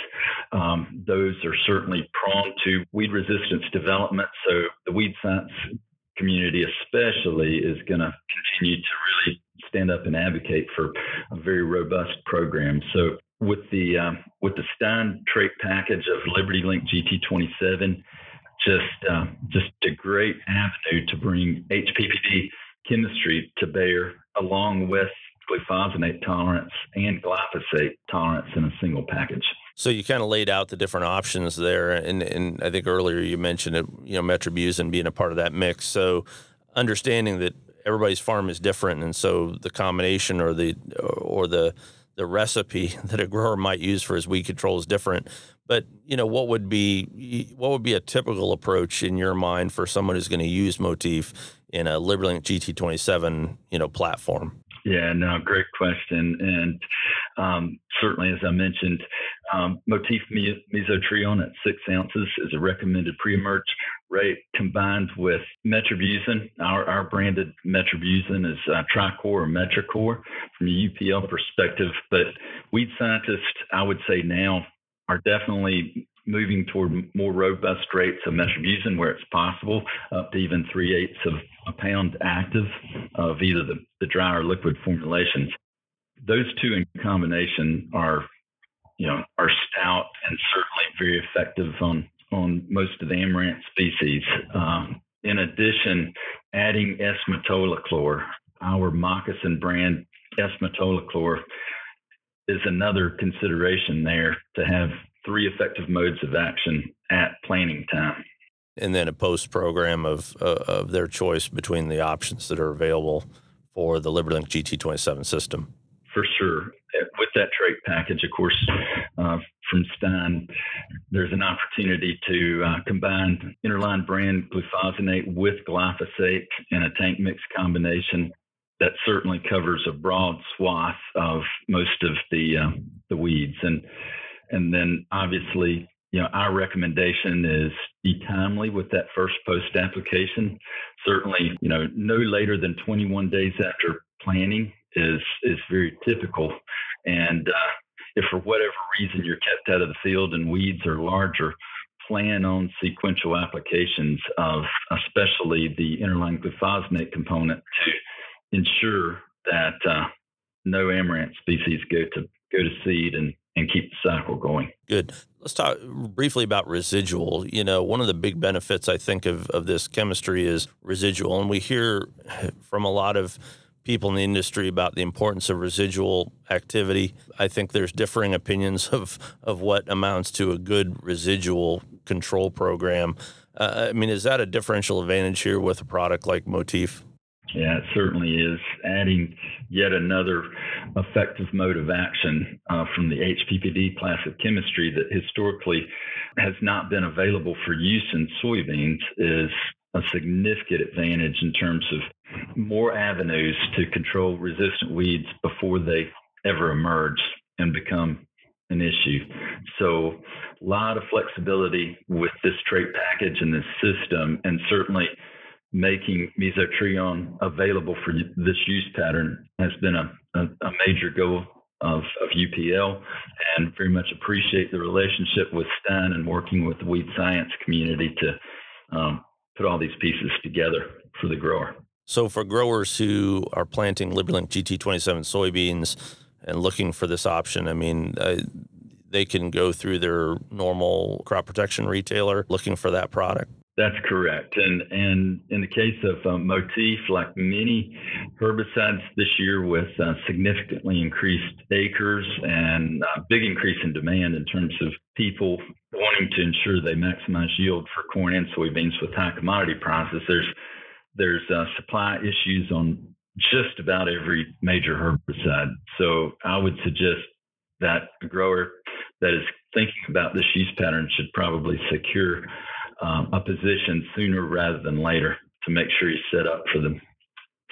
um, 0.53 1.03
those 1.05 1.35
are 1.43 1.55
certainly 1.65 2.09
prone 2.13 2.53
to 2.63 2.83
weed 2.93 3.11
resistance 3.11 3.63
development. 3.73 4.27
So 4.47 4.61
the 4.85 4.91
weed 4.93 5.13
science 5.21 5.51
community, 6.17 6.63
especially, 6.63 7.57
is 7.57 7.77
going 7.87 7.99
to 7.99 8.13
continue 8.59 8.77
to 8.77 8.89
really 9.25 9.41
stand 9.67 9.91
up 9.91 10.05
and 10.05 10.15
advocate 10.15 10.67
for 10.75 10.93
a 11.31 11.35
very 11.35 11.63
robust 11.63 12.13
program. 12.25 12.81
So 12.93 13.17
with 13.39 13.59
the 13.71 13.97
um, 13.97 14.17
with 14.41 14.55
the 14.55 14.63
Stine 14.75 15.23
trait 15.31 15.51
package 15.61 16.05
of 16.07 16.21
LibertyLink 16.33 16.87
GT27, 16.87 18.03
just 18.65 19.09
uh, 19.09 19.25
just 19.49 19.71
a 19.83 19.91
great 19.91 20.35
avenue 20.47 21.05
to 21.07 21.17
bring 21.17 21.65
HPPD 21.69 22.49
chemistry 22.89 23.51
to 23.57 23.67
bear, 23.67 24.13
along 24.39 24.89
with 24.89 25.09
glufosinate 25.49 26.25
tolerance 26.25 26.71
and 26.95 27.21
glyphosate 27.23 27.95
tolerance 28.09 28.47
in 28.55 28.65
a 28.65 28.71
single 28.81 29.05
package. 29.07 29.45
So 29.77 29.91
you 29.91 30.03
kind 30.03 30.23
of 30.23 30.27
laid 30.27 30.49
out 30.49 30.69
the 30.69 30.75
different 30.75 31.05
options 31.05 31.55
there, 31.55 31.91
and, 31.91 32.23
and 32.23 32.63
I 32.63 32.71
think 32.71 32.87
earlier 32.87 33.19
you 33.19 33.37
mentioned 33.37 33.75
it, 33.75 33.85
you 34.03 34.15
know, 34.15 34.23
metribuzin 34.23 34.89
being 34.89 35.05
a 35.05 35.11
part 35.11 35.31
of 35.31 35.37
that 35.37 35.53
mix. 35.53 35.85
So 35.85 36.25
understanding 36.75 37.37
that 37.39 37.53
everybody's 37.85 38.19
farm 38.19 38.49
is 38.49 38.59
different, 38.59 39.03
and 39.03 39.15
so 39.15 39.51
the 39.61 39.69
combination 39.69 40.41
or 40.41 40.55
the 40.55 40.75
or 40.99 41.45
the 41.45 41.75
the 42.15 42.25
recipe 42.25 42.87
that 43.03 43.19
a 43.19 43.27
grower 43.27 43.55
might 43.55 43.79
use 43.79 44.01
for 44.01 44.15
his 44.15 44.27
weed 44.27 44.47
control 44.47 44.79
is 44.79 44.87
different. 44.87 45.27
But 45.67 45.85
you 46.07 46.17
know, 46.17 46.25
what 46.25 46.47
would 46.47 46.69
be 46.69 47.53
what 47.55 47.69
would 47.69 47.83
be 47.83 47.93
a 47.93 47.99
typical 47.99 48.53
approach 48.53 49.03
in 49.03 49.15
your 49.15 49.35
mind 49.35 49.73
for 49.73 49.85
someone 49.85 50.15
who's 50.15 50.27
going 50.27 50.39
to 50.39 50.47
use 50.47 50.79
Motif 50.79 51.55
in 51.71 51.85
a 51.85 52.01
LibertyLink 52.01 52.41
GT27 52.41 53.57
you 53.69 53.77
know 53.77 53.87
platform? 53.87 54.63
Yeah, 54.87 55.11
no, 55.13 55.37
great 55.43 55.65
question. 55.77 56.37
And 56.39 56.81
um, 57.37 57.79
certainly, 58.01 58.31
as 58.31 58.39
I 58.47 58.51
mentioned, 58.51 59.03
um, 59.53 59.79
Motif 59.87 60.21
mesotrione 60.33 61.43
at 61.43 61.51
six 61.65 61.77
ounces 61.89 62.27
is 62.45 62.53
a 62.53 62.59
recommended 62.59 63.17
pre-emerge 63.17 63.63
rate 64.09 64.39
combined 64.55 65.09
with 65.17 65.41
metribuzin. 65.65 66.49
Our, 66.59 66.85
our 66.85 67.03
branded 67.09 67.51
metribuzin 67.65 68.51
is 68.51 68.59
uh, 68.73 68.83
Tricor 68.93 69.25
or 69.25 69.47
Metricor 69.47 70.21
from 70.57 70.67
a 70.67 70.89
UPL 70.89 71.29
perspective. 71.29 71.91
But 72.11 72.27
weed 72.71 72.89
scientists, 72.97 73.45
I 73.73 73.83
would 73.83 73.99
say 74.07 74.21
now, 74.23 74.65
are 75.09 75.19
definitely 75.19 76.07
moving 76.27 76.65
toward 76.71 76.91
more 77.15 77.31
robust 77.31 77.87
rates 77.93 78.19
of 78.25 78.33
metribuzin 78.33 78.97
where 78.97 79.11
it's 79.11 79.23
possible, 79.31 79.81
up 80.11 80.31
to 80.31 80.37
even 80.37 80.65
three 80.71 80.93
eighths 80.93 81.19
of 81.25 81.33
a 81.67 81.81
pound 81.81 82.17
active 82.21 82.65
of 83.15 83.41
either 83.41 83.63
the, 83.63 83.75
the 84.01 84.07
dry 84.07 84.35
or 84.35 84.43
liquid 84.43 84.75
formulations. 84.83 85.49
Those 86.27 86.45
two 86.61 86.73
in 86.73 86.85
combination 87.01 87.89
are, 87.93 88.25
you 88.97 89.07
know, 89.07 89.23
are 89.37 89.49
stout 89.69 90.05
and 90.27 90.37
certainly 90.53 90.85
very 90.99 91.23
effective 91.23 91.73
on 91.81 92.07
on 92.31 92.65
most 92.69 93.01
of 93.01 93.07
the 93.07 93.15
amaranth 93.15 93.63
species. 93.71 94.21
Um, 94.53 95.01
in 95.23 95.39
addition, 95.39 96.13
adding 96.53 96.97
S-metolachlor, 96.99 98.21
our 98.61 98.91
moccasin 98.91 99.59
brand 99.59 100.05
S-metolachlor, 100.37 101.39
is 102.49 102.59
another 102.65 103.11
consideration 103.11 104.03
there 104.03 104.35
to 104.55 104.65
have 104.65 104.89
three 105.25 105.47
effective 105.47 105.89
modes 105.89 106.17
of 106.23 106.35
action 106.35 106.83
at 107.11 107.31
planting 107.45 107.85
time. 107.91 108.23
and 108.77 108.93
then 108.93 109.07
a 109.07 109.13
post 109.13 109.49
program 109.51 110.05
of 110.05 110.35
uh, 110.41 110.63
of 110.67 110.91
their 110.91 111.07
choice 111.07 111.47
between 111.47 111.87
the 111.87 111.99
options 111.99 112.47
that 112.47 112.59
are 112.59 112.71
available 112.71 113.23
for 113.73 113.99
the 113.99 114.11
LibertyLink 114.11 114.47
GT27 114.47 115.25
system. 115.25 115.73
For 116.13 116.25
sure. 116.37 116.71
With 117.19 117.26
that 117.37 117.49
trait 117.57 117.77
package, 117.85 118.23
of 118.23 118.31
course, 118.35 118.57
uh, 119.17 119.37
from 119.69 119.85
Stine, 119.95 120.47
there's 121.11 121.31
an 121.31 121.43
opportunity 121.43 122.19
to 122.27 122.63
uh, 122.65 122.83
combine 122.87 123.55
Interline 123.65 124.05
brand 124.05 124.49
glufosinate 124.51 125.33
with 125.33 125.55
glyphosate 125.67 126.47
in 126.71 126.83
a 126.83 126.93
tank 126.99 127.19
mix 127.19 127.39
combination 127.55 128.31
that 128.79 128.91
certainly 129.05 129.41
covers 129.49 129.85
a 129.87 129.91
broad 129.91 130.35
swath 130.55 130.95
of 131.15 131.41
most 131.67 132.03
of 132.03 132.15
the 132.31 132.57
uh, 132.57 132.71
the 133.09 133.17
weeds. 133.17 133.57
And 133.61 133.81
and 134.51 134.73
then 134.73 135.05
obviously 135.11 135.87
you 136.11 136.21
know 136.21 136.27
our 136.33 136.53
recommendation 136.53 137.45
is 137.45 137.71
be 138.03 138.19
timely 138.27 138.69
with 138.69 138.89
that 138.91 139.05
first 139.15 139.35
post 139.45 139.75
application. 139.75 140.57
Certainly 141.05 141.57
you 141.61 141.69
know 141.69 141.87
no 141.95 142.15
later 142.15 142.59
than 142.59 142.75
21 142.85 143.29
days 143.29 143.53
after 143.59 144.03
planting 144.21 144.71
is 144.95 145.21
is 145.43 145.57
very 145.69 145.97
typical 146.07 146.53
and 147.07 147.47
uh, 147.47 147.71
if 148.15 148.25
for 148.29 148.37
whatever 148.39 148.73
reason 148.99 149.23
you're 149.23 149.37
kept 149.37 149.69
out 149.69 149.81
of 149.81 149.87
the 149.87 149.95
field 150.03 150.33
and 150.33 150.49
weeds 150.49 150.85
are 150.85 150.99
larger 150.99 151.53
plan 152.07 152.45
on 152.45 152.71
sequential 152.81 153.35
applications 153.35 154.19
of 154.37 154.63
especially 154.91 155.73
the 155.77 155.97
interline 156.01 156.41
glufosinate 156.41 157.11
component 157.11 157.61
to 157.83 158.57
ensure 158.57 159.19
that 159.45 159.73
uh, 159.89 160.05
no 160.65 160.89
amaranth 160.89 161.33
species 161.41 161.79
go 161.91 162.03
to 162.13 162.27
go 162.51 162.59
to 162.59 162.69
seed 162.85 163.13
and 163.15 163.33
and 163.55 163.71
keep 163.73 163.89
the 163.89 164.09
cycle 164.09 164.35
going. 164.35 164.71
Good. 164.87 165.13
Let's 165.39 165.55
talk 165.55 165.79
briefly 165.81 166.43
about 166.43 166.67
residual. 166.67 167.47
You 167.47 167.63
know, 167.63 167.81
one 167.81 168.01
of 168.01 168.07
the 168.07 168.13
big 168.13 168.39
benefits 168.39 168.87
I 168.87 168.97
think 168.97 169.25
of 169.25 169.49
of 169.49 169.65
this 169.65 169.87
chemistry 169.87 170.45
is 170.45 170.67
residual, 170.81 171.39
and 171.41 171.49
we 171.49 171.59
hear 171.59 172.07
from 172.61 172.85
a 172.85 172.91
lot 172.91 173.17
of 173.17 173.39
people 173.87 174.09
in 174.09 174.15
the 174.17 174.23
industry 174.23 174.67
about 174.67 174.95
the 174.95 175.01
importance 175.01 175.49
of 175.49 175.57
residual 175.57 176.33
activity. 176.49 177.15
I 177.39 177.47
think 177.47 177.71
there's 177.71 177.93
differing 177.93 178.33
opinions 178.33 178.87
of 178.99 179.17
of 179.41 179.61
what 179.61 179.89
amounts 179.89 180.29
to 180.31 180.51
a 180.51 180.57
good 180.57 181.01
residual 181.01 181.81
control 182.05 182.51
program. 182.51 183.15
Uh, 183.55 183.87
I 183.89 183.93
mean, 183.93 184.09
is 184.09 184.23
that 184.23 184.41
a 184.41 184.45
differential 184.45 185.01
advantage 185.01 185.39
here 185.39 185.59
with 185.59 185.79
a 185.79 185.85
product 185.85 186.27
like 186.27 186.45
Motif? 186.45 187.01
Yeah, 187.55 187.77
it 187.77 187.85
certainly 187.93 188.35
is. 188.35 188.59
Adding 188.83 189.33
yet 189.69 189.93
another 189.93 190.43
effective 190.97 191.47
mode 191.53 191.77
of 191.77 191.89
action 191.89 192.59
uh, 192.69 192.83
from 192.93 193.07
the 193.09 193.15
HPPD 193.15 193.97
class 193.97 194.19
of 194.27 194.37
chemistry 194.39 194.93
that 194.95 195.15
historically 195.15 195.87
has 196.37 196.53
not 196.61 196.89
been 196.89 197.05
available 197.05 197.55
for 197.65 197.73
use 197.73 198.07
in 198.13 198.27
soybeans 198.43 198.99
is 199.17 199.49
a 199.93 200.01
significant 200.11 200.81
advantage 200.81 201.37
in 201.41 201.53
terms 201.53 201.85
of 201.93 202.01
more 202.55 202.97
avenues 202.97 203.55
to 203.75 203.89
control 203.91 204.37
resistant 204.37 204.91
weeds 204.91 205.25
before 205.41 205.79
they 205.79 206.09
ever 206.45 206.71
emerge 206.71 207.19
and 207.59 207.73
become 207.73 208.25
an 208.69 208.81
issue. 208.81 209.19
So, 209.79 210.19
a 210.61 210.65
lot 210.65 210.97
of 210.97 211.03
flexibility 211.09 211.97
with 212.07 212.31
this 212.43 212.53
trait 212.67 212.87
package 212.93 213.37
and 213.39 213.53
this 213.53 213.63
system, 213.81 214.41
and 214.43 214.59
certainly 214.69 215.05
making 215.71 216.31
mesotrione 216.39 217.37
available 217.41 217.95
for 218.03 218.13
this 218.13 218.55
use 218.67 218.89
pattern 218.95 219.47
has 219.59 219.71
been 219.81 219.95
a, 219.95 220.11
a, 220.35 220.43
a 220.43 220.71
major 220.87 221.09
goal 221.15 221.43
of, 221.81 221.99
of 221.99 222.29
UPL 222.35 223.01
and 223.57 223.73
very 223.77 223.89
much 223.89 224.07
appreciate 224.13 224.71
the 224.71 224.79
relationship 224.79 225.53
with 225.53 225.67
Stine 225.83 226.13
and 226.13 226.25
working 226.25 226.65
with 226.65 226.79
the 226.79 226.85
weed 226.85 227.05
science 227.15 227.51
community 227.63 228.15
to 228.19 228.97
um, 228.97 229.23
put 229.55 229.65
all 229.65 229.77
these 229.77 229.91
pieces 229.99 230.31
together 230.43 230.89
for 231.21 231.27
the 231.27 231.35
grower. 231.35 231.75
So, 232.09 232.29
for 232.29 232.45
growers 232.45 232.97
who 232.97 233.43
are 233.51 233.65
planting 233.65 234.13
LibertyLink 234.13 234.47
GT27 234.47 235.25
soybeans 235.25 235.97
and 236.41 236.61
looking 236.61 236.93
for 236.93 237.05
this 237.05 237.25
option, 237.25 237.67
I 237.67 237.73
mean, 237.73 238.15
uh, 238.17 238.37
they 239.09 239.25
can 239.25 239.51
go 239.51 239.73
through 239.73 239.99
their 239.99 240.37
normal 240.49 241.21
crop 241.25 241.45
protection 241.45 241.85
retailer 241.85 242.45
looking 242.47 242.77
for 242.77 242.91
that 242.91 243.11
product. 243.11 243.51
That's 243.75 243.95
correct. 244.05 244.55
And 244.55 244.81
and 244.89 245.41
in 245.49 245.59
the 245.59 245.67
case 245.67 246.01
of 246.03 246.25
um, 246.25 246.47
Motif, 246.47 246.97
like 247.09 247.35
many 247.35 247.99
herbicides 248.41 249.03
this 249.17 249.27
year, 249.37 249.67
with 249.67 249.89
uh, 249.99 250.13
significantly 250.27 251.01
increased 251.01 251.61
acres 251.71 252.25
and 252.41 253.03
a 253.17 253.25
big 253.29 253.43
increase 253.43 253.77
in 253.83 253.91
demand 253.91 254.33
in 254.33 254.45
terms 254.45 254.73
of 254.81 254.93
people 255.17 255.57
wanting 255.91 256.29
to 256.37 256.41
ensure 256.41 256.81
they 256.81 256.95
maximize 256.95 257.51
yield 257.59 257.85
for 257.93 258.03
corn 258.13 258.33
and 258.33 258.47
soybeans 258.57 258.93
with 259.01 259.13
high 259.13 259.33
commodity 259.37 259.75
prices, 259.81 260.21
there's 260.27 260.47
there's 261.17 261.43
uh, 261.53 261.65
supply 261.75 262.17
issues 262.17 262.71
on 262.71 263.15
just 263.37 263.79
about 263.79 264.07
every 264.07 264.55
major 264.61 264.95
herbicide. 264.95 265.71
So 265.97 266.31
I 266.43 266.57
would 266.57 266.77
suggest 266.83 267.21
that 267.79 268.09
a 268.23 268.27
grower 268.27 268.71
that 269.21 269.33
is 269.33 269.43
thinking 269.73 269.93
about 270.09 270.33
this 270.33 270.45
use 270.55 270.71
pattern 270.77 271.07
should 271.15 271.31
probably 271.33 271.79
secure 271.91 272.43
um, 273.01 273.29
a 273.33 273.39
position 273.39 274.07
sooner 274.15 274.41
rather 274.47 274.81
than 274.81 275.01
later 275.01 275.37
to 275.65 275.71
make 275.71 275.87
sure 275.99 276.09
he's 276.09 276.19
set 276.31 276.47
up 276.47 276.63
for 276.73 276.79
the 276.79 276.99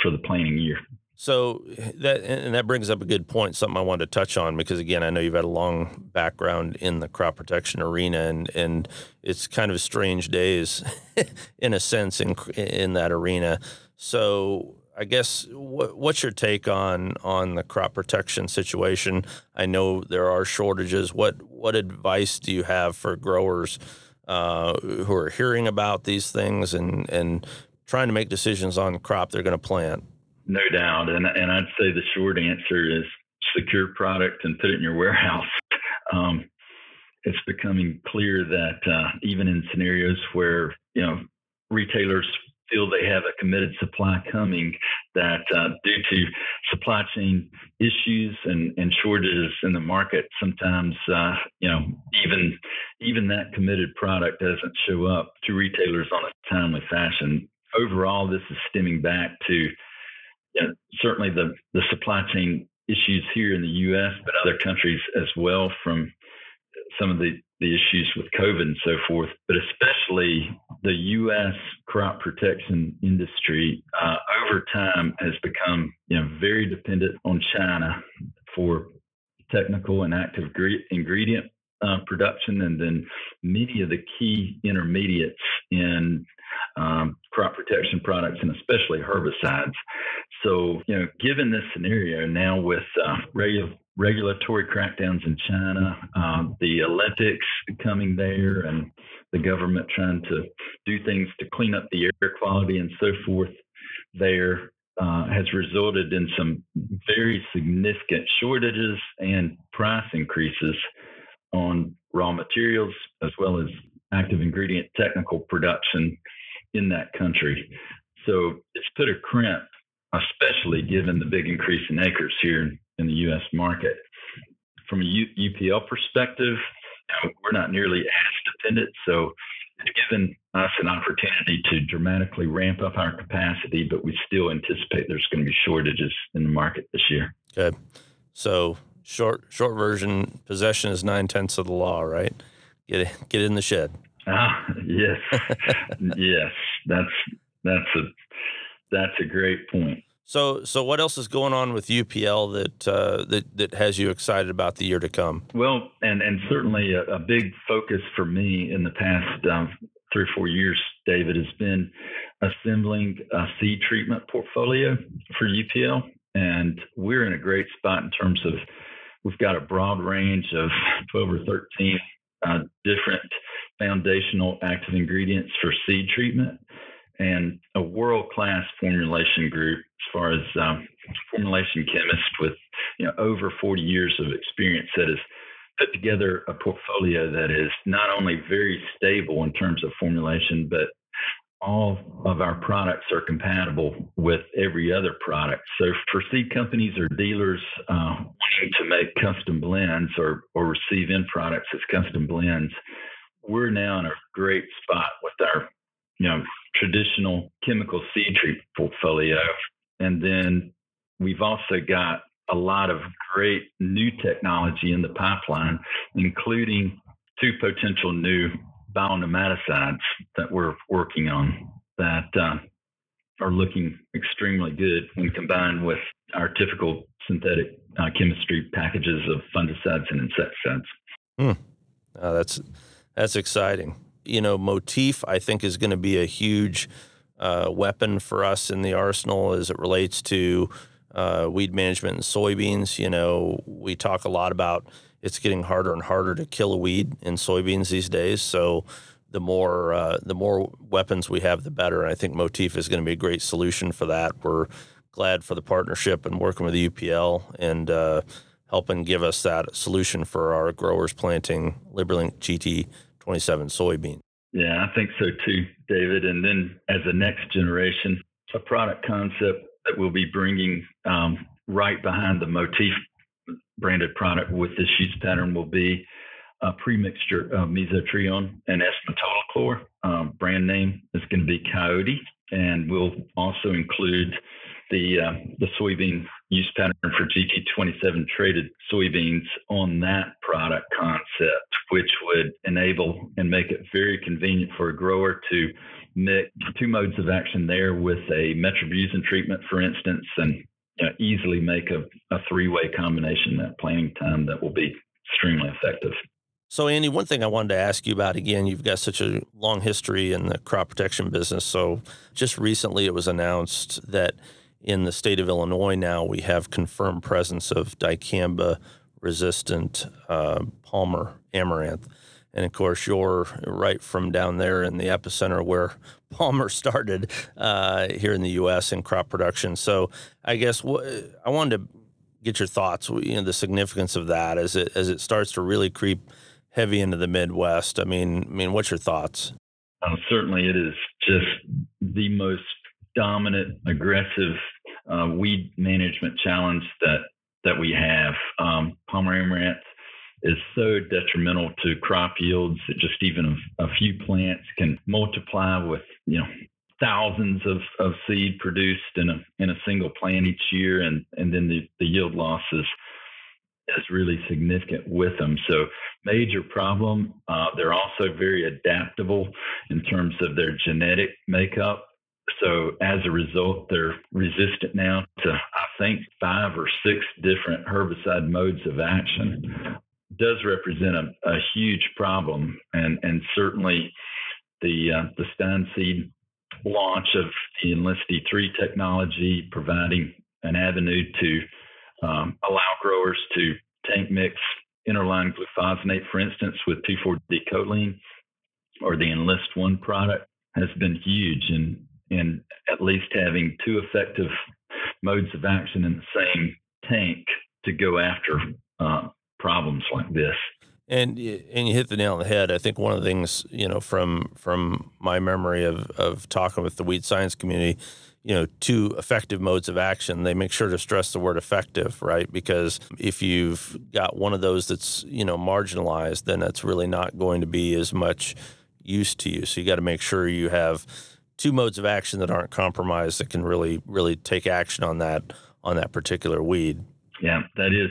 for 0.02 0.12
the 0.12 0.20
planting 0.20 0.58
year. 0.58 0.78
So 1.15 1.63
that 1.95 2.24
and 2.24 2.53
that 2.53 2.67
brings 2.67 2.89
up 2.89 3.01
a 3.01 3.05
good 3.05 3.27
point, 3.27 3.55
something 3.55 3.77
I 3.77 3.81
wanted 3.81 4.12
to 4.12 4.19
touch 4.19 4.38
on 4.38 4.57
because 4.57 4.79
again, 4.79 5.01
I 5.01 5.10
know 5.10 5.19
you've 5.22 5.34
had 5.34 5.45
a 5.45 5.48
long 5.48 6.10
background 6.12 6.75
in 6.77 7.00
the 7.00 7.07
crop 7.07 7.38
protection 7.38 7.81
arena, 7.81 8.19
and 8.24 8.50
and 8.53 8.88
it's 9.24 9.48
kind 9.48 9.72
of 9.72 9.79
strange 9.79 10.29
days, 10.29 10.84
in 11.60 11.74
a 11.74 11.79
sense, 11.79 12.19
in 12.19 12.36
in 12.55 12.93
that 12.93 13.12
arena. 13.12 13.60
So 13.95 14.75
I 14.98 15.05
guess 15.05 15.48
what, 15.51 15.98
what's 15.98 16.22
your 16.22 16.34
take 16.34 16.67
on 16.67 17.13
on 17.24 17.55
the 17.55 17.63
crop 17.63 17.93
protection 17.93 18.48
situation? 18.48 19.25
I 19.55 19.65
know 19.65 20.01
there 20.01 20.29
are 20.29 20.43
shortages. 20.43 21.13
What 21.13 21.41
what 21.43 21.75
advice 21.75 22.39
do 22.39 22.51
you 22.51 22.63
have 22.63 22.95
for 22.98 23.15
growers? 23.15 23.79
uh, 24.27 24.79
who 24.81 25.13
are 25.13 25.29
hearing 25.29 25.67
about 25.67 26.03
these 26.03 26.31
things 26.31 26.74
and, 26.74 27.10
and 27.10 27.45
trying 27.86 28.07
to 28.07 28.13
make 28.13 28.29
decisions 28.29 28.77
on 28.77 28.98
crop 29.00 29.31
they're 29.31 29.43
going 29.43 29.51
to 29.51 29.57
plant. 29.57 30.03
No 30.46 30.62
doubt. 30.72 31.10
And, 31.10 31.25
and 31.25 31.52
I'd 31.52 31.68
say 31.80 31.92
the 31.92 32.02
short 32.16 32.38
answer 32.38 32.90
is 32.90 33.04
secure 33.56 33.88
product 33.96 34.44
and 34.44 34.60
put 34.60 34.70
it 34.70 34.75
in 34.75 34.82
your 34.84 34.98
warehouse. 34.98 35.46
Um, 36.14 36.48
it's 37.24 37.38
becoming 37.48 38.00
clear 38.08 38.46
that 38.46 38.80
uh, 38.86 39.10
even 39.24 39.48
in 39.48 39.64
scenarios 39.72 40.20
where, 40.34 40.75
you 40.94 41.02
know, 41.02 41.20
retailers 41.72 42.28
feel 42.70 42.90
they 42.90 43.08
have 43.08 43.24
a 43.24 43.38
committed 43.40 43.72
supply 43.80 44.24
coming 44.32 44.74
that 45.14 45.42
uh, 45.56 45.70
due 45.84 46.02
to 46.10 46.25
supply 46.72 47.04
chain 47.16 47.50
issues 47.80 48.38
and, 48.46 48.74
and 48.78 48.94
shortages 49.04 49.52
in 49.64 49.74
the 49.74 49.80
market 49.80 50.25
sometimes 50.40 50.96
uh, 51.14 51.36
you 51.60 51.70
know 51.70 51.80
even 52.24 52.58
even 53.02 53.28
that 53.28 53.54
committed 53.54 53.94
product 53.96 54.40
doesn't 54.40 54.74
show 54.88 55.06
up 55.06 55.34
to 55.44 55.54
retailers 55.54 56.08
on 56.12 56.24
a 56.25 56.54
timely 56.54 56.82
fashion 56.90 57.48
overall 57.80 58.28
this 58.28 58.42
is 58.50 58.58
stemming 58.70 59.02
back 59.02 59.32
to 59.48 59.70
you 60.55 60.67
know, 60.67 60.74
certainly 61.01 61.29
the 61.29 61.53
the 61.74 61.81
supply 61.89 62.24
chain 62.33 62.67
issues 62.88 63.24
here 63.33 63.53
in 63.53 63.62
the 63.62 63.67
US 63.67 64.13
but 64.25 64.33
other 64.43 64.57
countries 64.63 65.00
as 65.17 65.27
well 65.35 65.71
from 65.83 66.12
some 67.00 67.12
of 67.12 67.19
the 67.19 67.39
the 67.62 67.74
issues 67.74 68.12
with 68.17 68.25
COVID 68.38 68.62
and 68.62 68.77
so 68.83 68.97
forth, 69.07 69.29
but 69.47 69.55
especially 69.55 70.50
the 70.83 70.91
U.S. 70.91 71.55
crop 71.88 72.19
protection 72.19 72.93
industry 73.01 73.81
uh, 74.00 74.17
over 74.43 74.65
time 74.74 75.15
has 75.19 75.31
become 75.41 75.93
you 76.07 76.19
know 76.19 76.29
very 76.39 76.65
dependent 76.65 77.15
on 77.24 77.41
China 77.55 78.03
for 78.55 78.88
technical 79.51 80.03
and 80.03 80.13
active 80.13 80.51
ingredient 80.91 81.45
uh, 81.82 81.98
production, 82.05 82.62
and 82.62 82.79
then 82.79 83.05
many 83.44 83.82
of 83.82 83.89
the 83.89 84.03
key 84.17 84.60
intermediates 84.63 85.36
in 85.72 86.25
um, 86.77 87.17
crop 87.32 87.55
protection 87.55 88.00
products 88.03 88.39
and 88.41 88.55
especially 88.55 89.00
herbicides. 89.00 89.74
So, 90.44 90.82
you 90.88 91.00
know, 91.00 91.08
given 91.20 91.51
this 91.51 91.63
scenario 91.74 92.27
now 92.27 92.60
with 92.60 92.84
uh, 93.03 93.17
regular 93.34 93.74
regulatory 93.98 94.65
crackdowns 94.65 95.25
in 95.25 95.38
China, 95.48 95.98
um, 96.15 96.58
the 96.60 96.84
Olympics 96.84 97.46
coming 97.82 98.15
there, 98.15 98.62
and 98.62 98.91
the 99.32 99.39
government 99.39 99.88
trying 99.96 100.22
to 100.24 100.44
do 100.86 101.03
things 101.05 101.27
to 101.39 101.46
clean 101.53 101.74
up 101.74 101.88
the 101.91 102.05
air 102.05 102.32
quality 102.39 102.77
and 102.77 102.91
so 103.00 103.08
forth 103.25 103.50
there 104.13 104.72
uh, 105.01 105.27
has 105.27 105.46
resulted 105.53 106.13
in 106.13 106.27
some 106.38 106.63
very 107.05 107.46
significant 107.53 108.27
shortages 108.39 108.98
and 109.20 109.58
price 109.74 110.05
increases 110.13 110.75
on 111.55 111.95
raw 112.13 112.31
materials 112.31 112.93
as 113.24 113.31
well 113.39 113.59
as 113.59 113.67
active 114.13 114.41
ingredient 114.41 114.88
technical 114.95 115.39
production 115.39 116.17
in 116.74 116.89
that 116.89 117.12
country. 117.17 117.69
So 118.25 118.55
it's 118.74 118.88
put 118.95 119.09
a 119.09 119.15
crimp, 119.24 119.63
especially 120.13 120.81
given 120.81 121.19
the 121.19 121.25
big 121.25 121.47
increase 121.47 121.83
in 121.89 122.00
acres 122.00 122.33
here 122.41 122.71
in 122.97 123.07
the 123.07 123.13
U.S. 123.13 123.41
market. 123.53 123.97
From 124.89 125.01
a 125.01 125.05
U- 125.05 125.51
UPL 125.51 125.88
perspective, 125.88 126.57
we're 127.43 127.57
not 127.57 127.71
nearly 127.71 128.00
as 128.01 128.53
dependent. 128.53 128.89
So 129.07 129.31
it's 129.79 130.00
given 130.09 130.35
us 130.53 130.71
an 130.79 130.88
opportunity 130.88 131.62
to 131.69 131.81
dramatically 131.81 132.47
ramp 132.47 132.81
up 132.81 132.97
our 132.97 133.15
capacity, 133.15 133.88
but 133.89 134.03
we 134.03 134.17
still 134.25 134.51
anticipate 134.51 135.05
there's 135.07 135.27
going 135.31 135.43
to 135.43 135.50
be 135.50 135.55
shortages 135.65 136.13
in 136.33 136.43
the 136.43 136.50
market 136.50 136.88
this 136.93 137.03
year. 137.09 137.35
Good. 137.53 137.75
So 138.33 138.77
short 139.05 139.45
short 139.50 139.75
version, 139.75 140.39
possession 140.45 140.91
is 140.91 141.03
nine 141.03 141.27
tenths 141.27 141.57
of 141.57 141.67
the 141.67 141.74
law, 141.74 142.01
right? 142.01 142.33
Get 142.88 143.12
get 143.29 143.41
in 143.41 143.55
the 143.55 143.62
shed. 143.62 143.91
Ah, 144.27 144.65
yes, 144.85 145.19
yes. 146.17 146.51
That's 146.88 147.12
that's 147.63 147.95
a 147.95 148.01
that's 148.91 149.13
a 149.21 149.25
great 149.25 149.69
point. 149.69 150.03
So, 150.27 150.63
so 150.63 150.83
what 150.83 151.00
else 151.00 151.19
is 151.19 151.27
going 151.27 151.53
on 151.53 151.74
with 151.74 151.85
UPL 151.85 152.53
that 152.53 152.88
uh, 152.88 153.25
that 153.25 153.57
that 153.57 153.74
has 153.75 154.00
you 154.00 154.09
excited 154.09 154.50
about 154.50 154.75
the 154.75 154.85
year 154.85 155.00
to 155.00 155.09
come? 155.09 155.43
Well, 155.53 155.91
and 156.01 156.21
and 156.21 156.39
certainly 156.50 156.93
a, 156.93 157.03
a 157.03 157.19
big 157.19 157.51
focus 157.67 158.01
for 158.15 158.25
me 158.25 158.71
in 158.74 158.83
the 158.83 158.89
past 158.91 159.45
um, 159.45 159.77
three 160.12 160.24
or 160.24 160.29
four 160.35 160.47
years, 160.47 160.81
David, 161.05 161.35
has 161.35 161.45
been 161.59 161.91
assembling 162.41 163.19
a 163.33 163.45
seed 163.59 163.79
treatment 163.88 164.24
portfolio 164.31 164.97
for 165.38 165.47
UPL, 165.47 166.01
and 166.33 166.79
we're 166.97 167.27
in 167.27 167.33
a 167.33 167.38
great 167.38 167.67
spot 167.77 168.03
in 168.03 168.09
terms 168.12 168.41
of 168.45 168.53
we've 169.25 169.38
got 169.39 169.58
a 169.58 169.62
broad 169.62 170.00
range 170.00 170.46
of 170.55 170.70
12 171.12 171.29
or 171.29 171.39
13 171.46 172.00
uh, 172.48 172.60
different 172.84 173.22
foundational 173.79 174.58
active 174.62 174.94
ingredients 174.94 175.51
for 175.62 175.74
seed 175.86 176.08
treatment 176.15 176.58
and 177.20 177.60
a 177.75 177.82
world 177.82 178.29
class 178.34 178.63
formulation 178.79 179.50
group 179.50 179.79
as 179.79 180.13
far 180.13 180.32
as 180.32 180.41
um, 180.62 180.88
formulation 181.32 181.86
chemists 181.88 182.32
with 182.39 182.53
you 183.00 183.05
know 183.05 183.13
over 183.17 183.51
40 183.60 183.82
years 183.82 184.13
of 184.20 184.32
experience 184.32 184.89
that 184.96 185.08
has 185.08 185.17
put 185.79 185.91
together 185.94 186.44
a 186.48 186.53
portfolio 186.53 187.32
that 187.32 187.51
is 187.51 187.72
not 187.86 188.10
only 188.17 188.41
very 188.50 188.82
stable 188.96 189.44
in 189.44 189.51
terms 189.53 189.84
of 189.84 189.91
formulation, 190.00 190.67
but 190.70 190.88
all 191.65 191.98
of 192.25 192.41
our 192.41 192.55
products 192.55 193.05
are 193.12 193.22
compatible 193.22 193.95
with 194.15 194.41
every 194.57 194.93
other 194.93 195.15
product. 195.25 195.63
So 195.79 195.86
for 196.12 196.22
seed 196.31 196.53
companies 196.53 196.98
or 196.98 197.07
dealers 197.15 197.62
uh, 197.89 198.15
wanting 198.17 198.72
to 198.79 198.86
make 198.86 199.15
custom 199.15 199.60
blends 199.60 200.12
or, 200.17 200.43
or 200.53 200.65
receive 200.67 201.10
in 201.10 201.25
products 201.25 201.67
as 201.74 201.79
custom 201.89 202.27
blends, 202.27 202.72
we're 203.48 203.72
now 203.72 204.00
in 204.00 204.05
a 204.05 204.12
great 204.34 204.65
spot 204.84 205.10
with 205.24 205.34
our 205.41 205.69
you 206.19 206.27
know 206.27 206.43
traditional 206.75 207.51
chemical 207.63 208.01
seed 208.13 208.36
treat 208.41 208.57
portfolio, 208.75 209.38
and 210.00 210.22
then 210.22 210.74
we've 211.19 211.41
also 211.41 211.79
got 211.88 212.22
a 212.50 212.55
lot 212.55 212.89
of 212.89 213.00
great 213.34 213.63
new 213.79 214.10
technology 214.24 214.93
in 214.93 215.01
the 215.01 215.10
pipeline, 215.10 215.79
including 216.15 217.00
two 217.39 217.51
potential 217.60 218.13
new 218.13 218.50
bionematicides 218.96 220.00
that 220.38 220.52
we're 220.52 220.75
working 220.90 221.28
on 221.28 221.70
that 221.98 222.30
uh, 222.40 222.56
are 223.42 223.52
looking 223.52 223.98
extremely 224.16 224.72
good 224.72 225.04
when 225.16 225.30
combined 225.32 225.86
with 225.86 226.00
our 226.34 226.50
typical 226.50 227.04
synthetic 227.28 227.80
uh, 228.00 228.10
chemistry 228.18 228.70
packages 228.74 229.22
of 229.30 229.42
fungicides 229.56 230.06
and 230.10 230.22
insecticides. 230.22 230.86
Oh, 232.20 232.34
that's 232.34 232.62
that's 233.16 233.36
exciting. 233.36 233.96
You 234.24 234.42
know, 234.42 234.58
Motif 234.58 235.24
I 235.28 235.40
think 235.40 235.64
is 235.64 235.78
going 235.78 235.92
to 235.92 235.98
be 235.98 236.18
a 236.18 236.25
huge 236.25 236.90
uh, 237.40 237.70
weapon 237.72 238.20
for 238.20 238.44
us 238.44 238.70
in 238.70 238.82
the 238.82 238.94
arsenal 238.94 239.54
as 239.54 239.70
it 239.70 239.78
relates 239.78 240.22
to 240.24 240.70
uh, 241.14 241.48
weed 241.52 241.74
management 241.74 242.18
in 242.18 242.24
soybeans. 242.24 243.00
You 243.00 243.10
know, 243.10 243.62
we 243.66 243.96
talk 243.96 244.25
a 244.25 244.30
lot 244.30 244.52
about 244.52 244.88
it's 245.25 245.39
getting 245.39 245.63
harder 245.63 245.91
and 245.91 246.03
harder 246.03 246.36
to 246.36 246.46
kill 246.46 246.72
a 246.72 246.77
weed 246.77 247.13
in 247.22 247.34
soybeans 247.34 247.89
these 247.89 248.08
days. 248.08 248.41
So 248.41 248.86
the 249.32 249.39
more 249.41 249.91
uh, 249.91 250.17
the 250.24 250.36
more 250.36 250.72
weapons 250.79 251.29
we 251.29 251.41
have, 251.41 251.63
the 251.63 251.72
better. 251.72 252.03
And 252.03 252.12
I 252.12 252.15
think 252.15 252.36
Motif 252.36 252.77
is 252.77 252.88
going 252.88 253.01
to 253.01 253.05
be 253.05 253.13
a 253.13 253.17
great 253.17 253.41
solution 253.41 253.91
for 253.91 254.05
that. 254.05 254.44
We're 254.44 254.67
glad 255.12 255.44
for 255.44 255.55
the 255.55 255.62
partnership 255.62 256.25
and 256.25 256.39
working 256.39 256.63
with 256.65 256.74
the 256.74 256.89
UPL 256.89 257.44
and 257.58 257.89
uh, 257.89 258.22
helping 258.70 259.03
give 259.03 259.24
us 259.24 259.41
that 259.44 259.75
solution 259.75 260.25
for 260.25 260.53
our 260.53 260.72
growers 260.72 261.11
planting 261.11 261.75
LiberLink 261.94 262.38
GT 262.38 262.88
27 263.20 263.68
soybean. 263.68 264.20
Yeah, 264.53 264.85
I 264.85 264.94
think 264.94 265.09
so 265.20 265.25
too, 265.46 265.66
David. 265.90 266.24
And 266.24 266.46
then 266.46 266.79
as 266.88 267.01
a 267.05 267.14
next 267.14 267.51
generation, 267.51 268.22
a 268.53 268.59
product 268.59 269.05
concept 269.05 269.66
that 269.85 269.98
we'll 269.98 270.11
be 270.11 270.25
bringing 270.31 270.88
um, 271.03 271.46
right 271.68 272.01
behind 272.01 272.42
the 272.42 272.48
Motif 272.48 272.94
branded 273.77 274.14
product 274.16 274.51
with 274.51 274.72
this 274.77 274.90
use 275.00 275.16
pattern 275.22 275.53
will 275.53 275.66
be 275.66 276.05
a 276.62 276.72
premixture 276.74 277.51
of 277.51 277.70
mesotrione 277.70 278.60
and 278.68 278.81
S-metolachlor. 278.81 279.81
Um, 280.03 280.34
brand 280.40 280.66
name 280.66 281.01
is 281.14 281.22
going 281.29 281.42
to 281.42 281.46
be 281.46 281.64
Coyote, 281.74 282.20
and 282.51 282.90
we'll 282.90 283.12
also 283.36 283.70
include 283.70 284.34
the 284.92 285.20
uh, 285.20 285.34
the 285.60 285.68
soybean 285.79 286.25
use 286.50 286.72
pattern 286.77 286.94
for 287.01 287.25
GT27 287.25 288.27
traded 288.36 288.66
soybeans 288.92 289.46
on 289.70 290.00
that 290.00 290.34
product 290.42 290.86
concept, 290.98 291.74
which 291.90 292.10
would 292.24 292.51
enable 292.66 293.31
and 293.38 293.50
make 293.50 293.72
it 293.72 293.81
very 293.92 294.20
convenient 294.24 294.72
for 294.77 294.90
a 294.90 294.96
grower 294.96 295.42
to 295.50 295.70
mix 296.16 296.50
two 296.79 296.88
modes 296.88 297.18
of 297.18 297.29
action 297.29 297.68
there 297.68 297.96
with 297.96 298.20
a 298.29 298.53
metribuzin 298.55 299.24
treatment, 299.24 299.62
for 299.70 299.81
instance, 299.81 300.25
and 300.38 300.64
you 300.98 301.05
know, 301.05 301.12
easily 301.20 301.60
make 301.60 301.90
a, 301.92 302.03
a 302.36 302.40
three 302.50 302.68
way 302.68 302.90
combination 302.96 303.58
that 303.58 303.77
planting 303.79 304.14
time 304.16 304.46
that 304.46 304.62
will 304.62 304.74
be 304.74 304.94
extremely 305.29 305.70
effective. 305.70 306.12
So, 306.68 306.88
Andy, 306.88 307.10
one 307.10 307.25
thing 307.25 307.44
I 307.44 307.48
wanted 307.48 307.70
to 307.70 307.79
ask 307.79 308.08
you 308.08 308.14
about 308.14 308.36
again, 308.36 308.66
you've 308.66 308.84
got 308.84 309.00
such 309.00 309.22
a 309.22 309.42
long 309.53 309.81
history 309.81 310.34
in 310.34 310.48
the 310.48 310.58
crop 310.58 310.90
protection 310.90 311.29
business. 311.29 311.64
So, 311.64 312.01
just 312.34 312.58
recently 312.58 313.05
it 313.05 313.14
was 313.14 313.27
announced 313.27 314.12
that 314.12 314.34
in 314.81 315.03
the 315.03 315.12
state 315.12 315.40
of 315.40 315.50
Illinois 315.50 315.96
now 315.96 316.24
we 316.24 316.42
have 316.42 316.70
confirmed 316.70 317.24
presence 317.24 317.72
of 317.72 317.98
dicamba 317.98 318.77
resistant 319.22 320.05
uh, 320.29 320.64
Palmer 320.84 321.34
amaranth. 321.53 322.08
And 322.55 322.65
of 322.65 322.72
course, 322.72 323.05
you're 323.05 323.48
right 323.68 324.01
from 324.01 324.31
down 324.31 324.57
there 324.57 324.81
in 324.81 324.98
the 324.98 325.05
epicenter 325.05 325.63
where 325.63 325.94
Palmer 326.31 326.70
started 326.70 327.29
uh, 327.57 328.07
here 328.09 328.33
in 328.33 328.41
the 328.41 328.51
U.S. 328.51 328.91
in 328.91 329.03
crop 329.03 329.29
production. 329.29 329.75
So 329.75 330.09
I 330.44 330.55
guess 330.55 330.83
I 330.83 331.50
wanted 331.50 331.77
to 331.77 332.00
get 332.44 332.59
your 332.59 332.68
thoughts, 332.68 333.09
you 333.09 333.35
know, 333.35 333.41
the 333.41 333.53
significance 333.53 334.15
of 334.15 334.27
that 334.27 334.57
as 334.57 334.75
it 334.75 334.91
as 334.96 335.09
it 335.09 335.20
starts 335.20 335.51
to 335.53 335.61
really 335.61 335.89
creep 335.89 336.29
heavy 336.70 337.01
into 337.01 337.18
the 337.18 337.27
Midwest. 337.27 338.00
I 338.00 338.05
mean, 338.05 338.46
I 338.50 338.53
mean, 338.53 338.74
what's 338.74 338.89
your 338.89 338.98
thoughts? 338.98 339.53
Uh, 340.01 340.15
certainly, 340.29 340.68
it 340.68 340.77
is 340.77 340.94
just 341.27 341.48
the 342.01 342.29
most 342.37 342.63
dominant, 343.15 343.79
aggressive 343.87 344.55
uh, 345.11 345.27
weed 345.35 345.72
management 345.77 346.39
challenge 346.44 346.83
that 347.01 347.20
that 347.63 347.79
we 347.79 347.91
have. 347.91 348.33
Um, 348.59 348.98
Palmer 349.09 349.41
amaranth 349.41 349.77
is 350.43 350.57
so 350.75 351.00
detrimental 351.00 351.71
to 351.83 351.95
crop 352.01 352.35
yields 352.39 352.79
that 352.87 352.98
just 353.00 353.21
even 353.21 353.57
a, 353.79 353.83
a 353.83 353.87
few 353.98 354.13
plants 354.25 354.63
can 354.77 355.00
multiply 355.07 355.83
with 355.83 356.01
you 356.25 356.39
know 356.39 356.45
thousands 357.00 357.61
of, 357.65 357.77
of 358.00 358.13
seed 358.27 358.57
produced 358.59 359.01
in 359.17 359.29
a 359.29 359.45
in 359.59 359.69
a 359.69 359.79
single 359.85 360.09
plant 360.19 360.45
each 360.45 360.61
year 360.71 361.01
and 361.01 361.25
and 361.33 361.53
then 361.53 361.67
the, 361.67 361.87
the 362.00 362.05
yield 362.05 362.33
losses 362.33 362.85
is 363.98 364.03
really 364.09 364.39
significant 364.50 365.07
with 365.07 365.37
them. 365.37 365.55
So 365.69 365.85
major 366.25 366.63
problem 366.63 367.33
uh, 367.48 367.67
they're 367.75 367.93
also 367.93 368.33
very 368.37 368.65
adaptable 368.65 369.48
in 369.89 370.01
terms 370.03 370.33
of 370.41 370.55
their 370.55 370.75
genetic 370.85 371.29
makeup. 371.48 372.07
So 372.63 372.91
as 373.01 373.19
a 373.25 373.31
result 373.31 373.87
they're 373.89 374.15
resistant 374.31 374.93
now 374.93 375.25
to 375.43 375.51
i 375.51 375.85
think 375.98 376.19
five 376.39 376.77
or 376.77 376.87
six 377.05 377.25
different 377.41 377.85
herbicide 377.87 378.50
modes 378.50 378.85
of 378.85 379.00
action 379.00 379.98
does 380.38 380.57
represent 380.66 381.16
a, 381.16 381.50
a 381.50 381.59
huge 381.74 382.09
problem, 382.16 382.79
and 382.94 383.20
and 383.24 383.42
certainly 383.55 384.11
the 384.81 385.11
uh, 385.11 385.24
the 385.38 385.46
Stine 385.53 385.88
Seed 385.96 386.31
launch 386.83 387.27
of 387.35 387.46
the 387.81 387.94
Enlist 387.94 388.22
E3 388.29 388.68
technology, 388.79 389.68
providing 389.72 390.33
an 390.64 390.75
avenue 390.75 391.24
to 391.40 392.27
um, 392.27 392.57
allow 392.68 392.92
growers 393.01 393.38
to 393.55 393.74
tank 394.05 394.31
mix 394.31 394.55
interline 395.07 395.51
glufosinate, 395.53 396.27
for 396.31 396.40
instance, 396.40 396.75
with 396.88 396.98
2,4-D 397.03 397.59
choline 397.72 398.18
or 399.01 399.16
the 399.16 399.31
Enlist 399.31 399.75
One 399.75 399.98
product, 399.98 400.48
has 400.75 400.90
been 401.00 401.20
huge 401.24 401.64
in 401.70 402.05
in 402.31 402.61
at 402.92 403.01
least 403.01 403.27
having 403.33 403.77
two 403.85 404.00
effective 404.00 404.50
modes 405.22 405.53
of 405.53 405.64
action 405.64 406.03
in 406.05 406.16
the 406.18 406.42
same 406.42 406.75
tank 407.07 407.46
to 407.85 407.92
go 407.92 408.18
after 408.18 408.59
problems 409.66 410.04
like 410.14 410.32
this. 410.32 410.56
And 411.08 411.38
and 411.40 411.88
you 411.88 411.94
hit 411.94 412.08
the 412.08 412.18
nail 412.18 412.34
on 412.34 412.40
the 412.40 412.46
head. 412.46 412.72
I 412.72 412.78
think 412.78 413.00
one 413.00 413.14
of 413.14 413.22
the 413.22 413.28
things 413.28 413.66
you 413.70 413.88
know 413.88 414.00
from 414.00 414.51
from 414.56 415.12
my 415.20 415.40
memory 415.40 415.84
of 415.84 416.10
of 416.12 416.48
talking 416.50 416.84
with 416.84 416.98
the 416.98 417.04
weed 417.04 417.25
science 417.25 417.56
community, 417.56 418.00
you 418.44 418.56
know, 418.56 418.68
two 418.80 419.14
effective 419.18 419.62
modes 419.62 419.88
of 419.88 419.98
action. 419.98 420.44
They 420.44 420.54
make 420.54 420.72
sure 420.72 420.90
to 420.90 420.98
stress 420.98 421.32
the 421.32 421.40
word 421.40 421.58
effective, 421.58 422.22
right? 422.22 422.51
Because 422.51 423.00
if 423.20 423.42
you've 423.42 423.98
got 424.14 424.36
one 424.36 424.54
of 424.54 424.62
those 424.62 424.88
that's 424.88 425.24
you 425.28 425.46
know 425.46 425.58
marginalized, 425.58 426.46
then 426.46 426.60
that's 426.60 426.84
really 426.84 427.08
not 427.08 427.38
going 427.38 427.62
to 427.62 427.68
be 427.68 427.94
as 427.96 428.14
much 428.14 428.56
use 429.04 429.36
to 429.36 429.50
you. 429.50 429.66
So 429.66 429.82
you 429.82 429.88
got 429.88 429.98
to 429.98 430.01
make 430.01 430.22
sure 430.22 430.48
you 430.48 430.70
have 430.70 431.06
two 431.58 431.72
modes 431.72 432.00
of 432.00 432.06
action 432.06 432.40
that 432.40 432.50
aren't 432.50 432.72
compromised 432.72 433.40
that 433.40 433.50
can 433.50 433.64
really 433.64 434.01
really 434.08 434.36
take 434.36 434.66
action 434.66 435.04
on 435.04 435.20
that 435.20 435.54
on 435.84 435.96
that 435.98 436.12
particular 436.12 436.64
weed. 436.64 437.04
Yeah, 437.42 437.62
that 437.75 437.94
is 437.94 438.10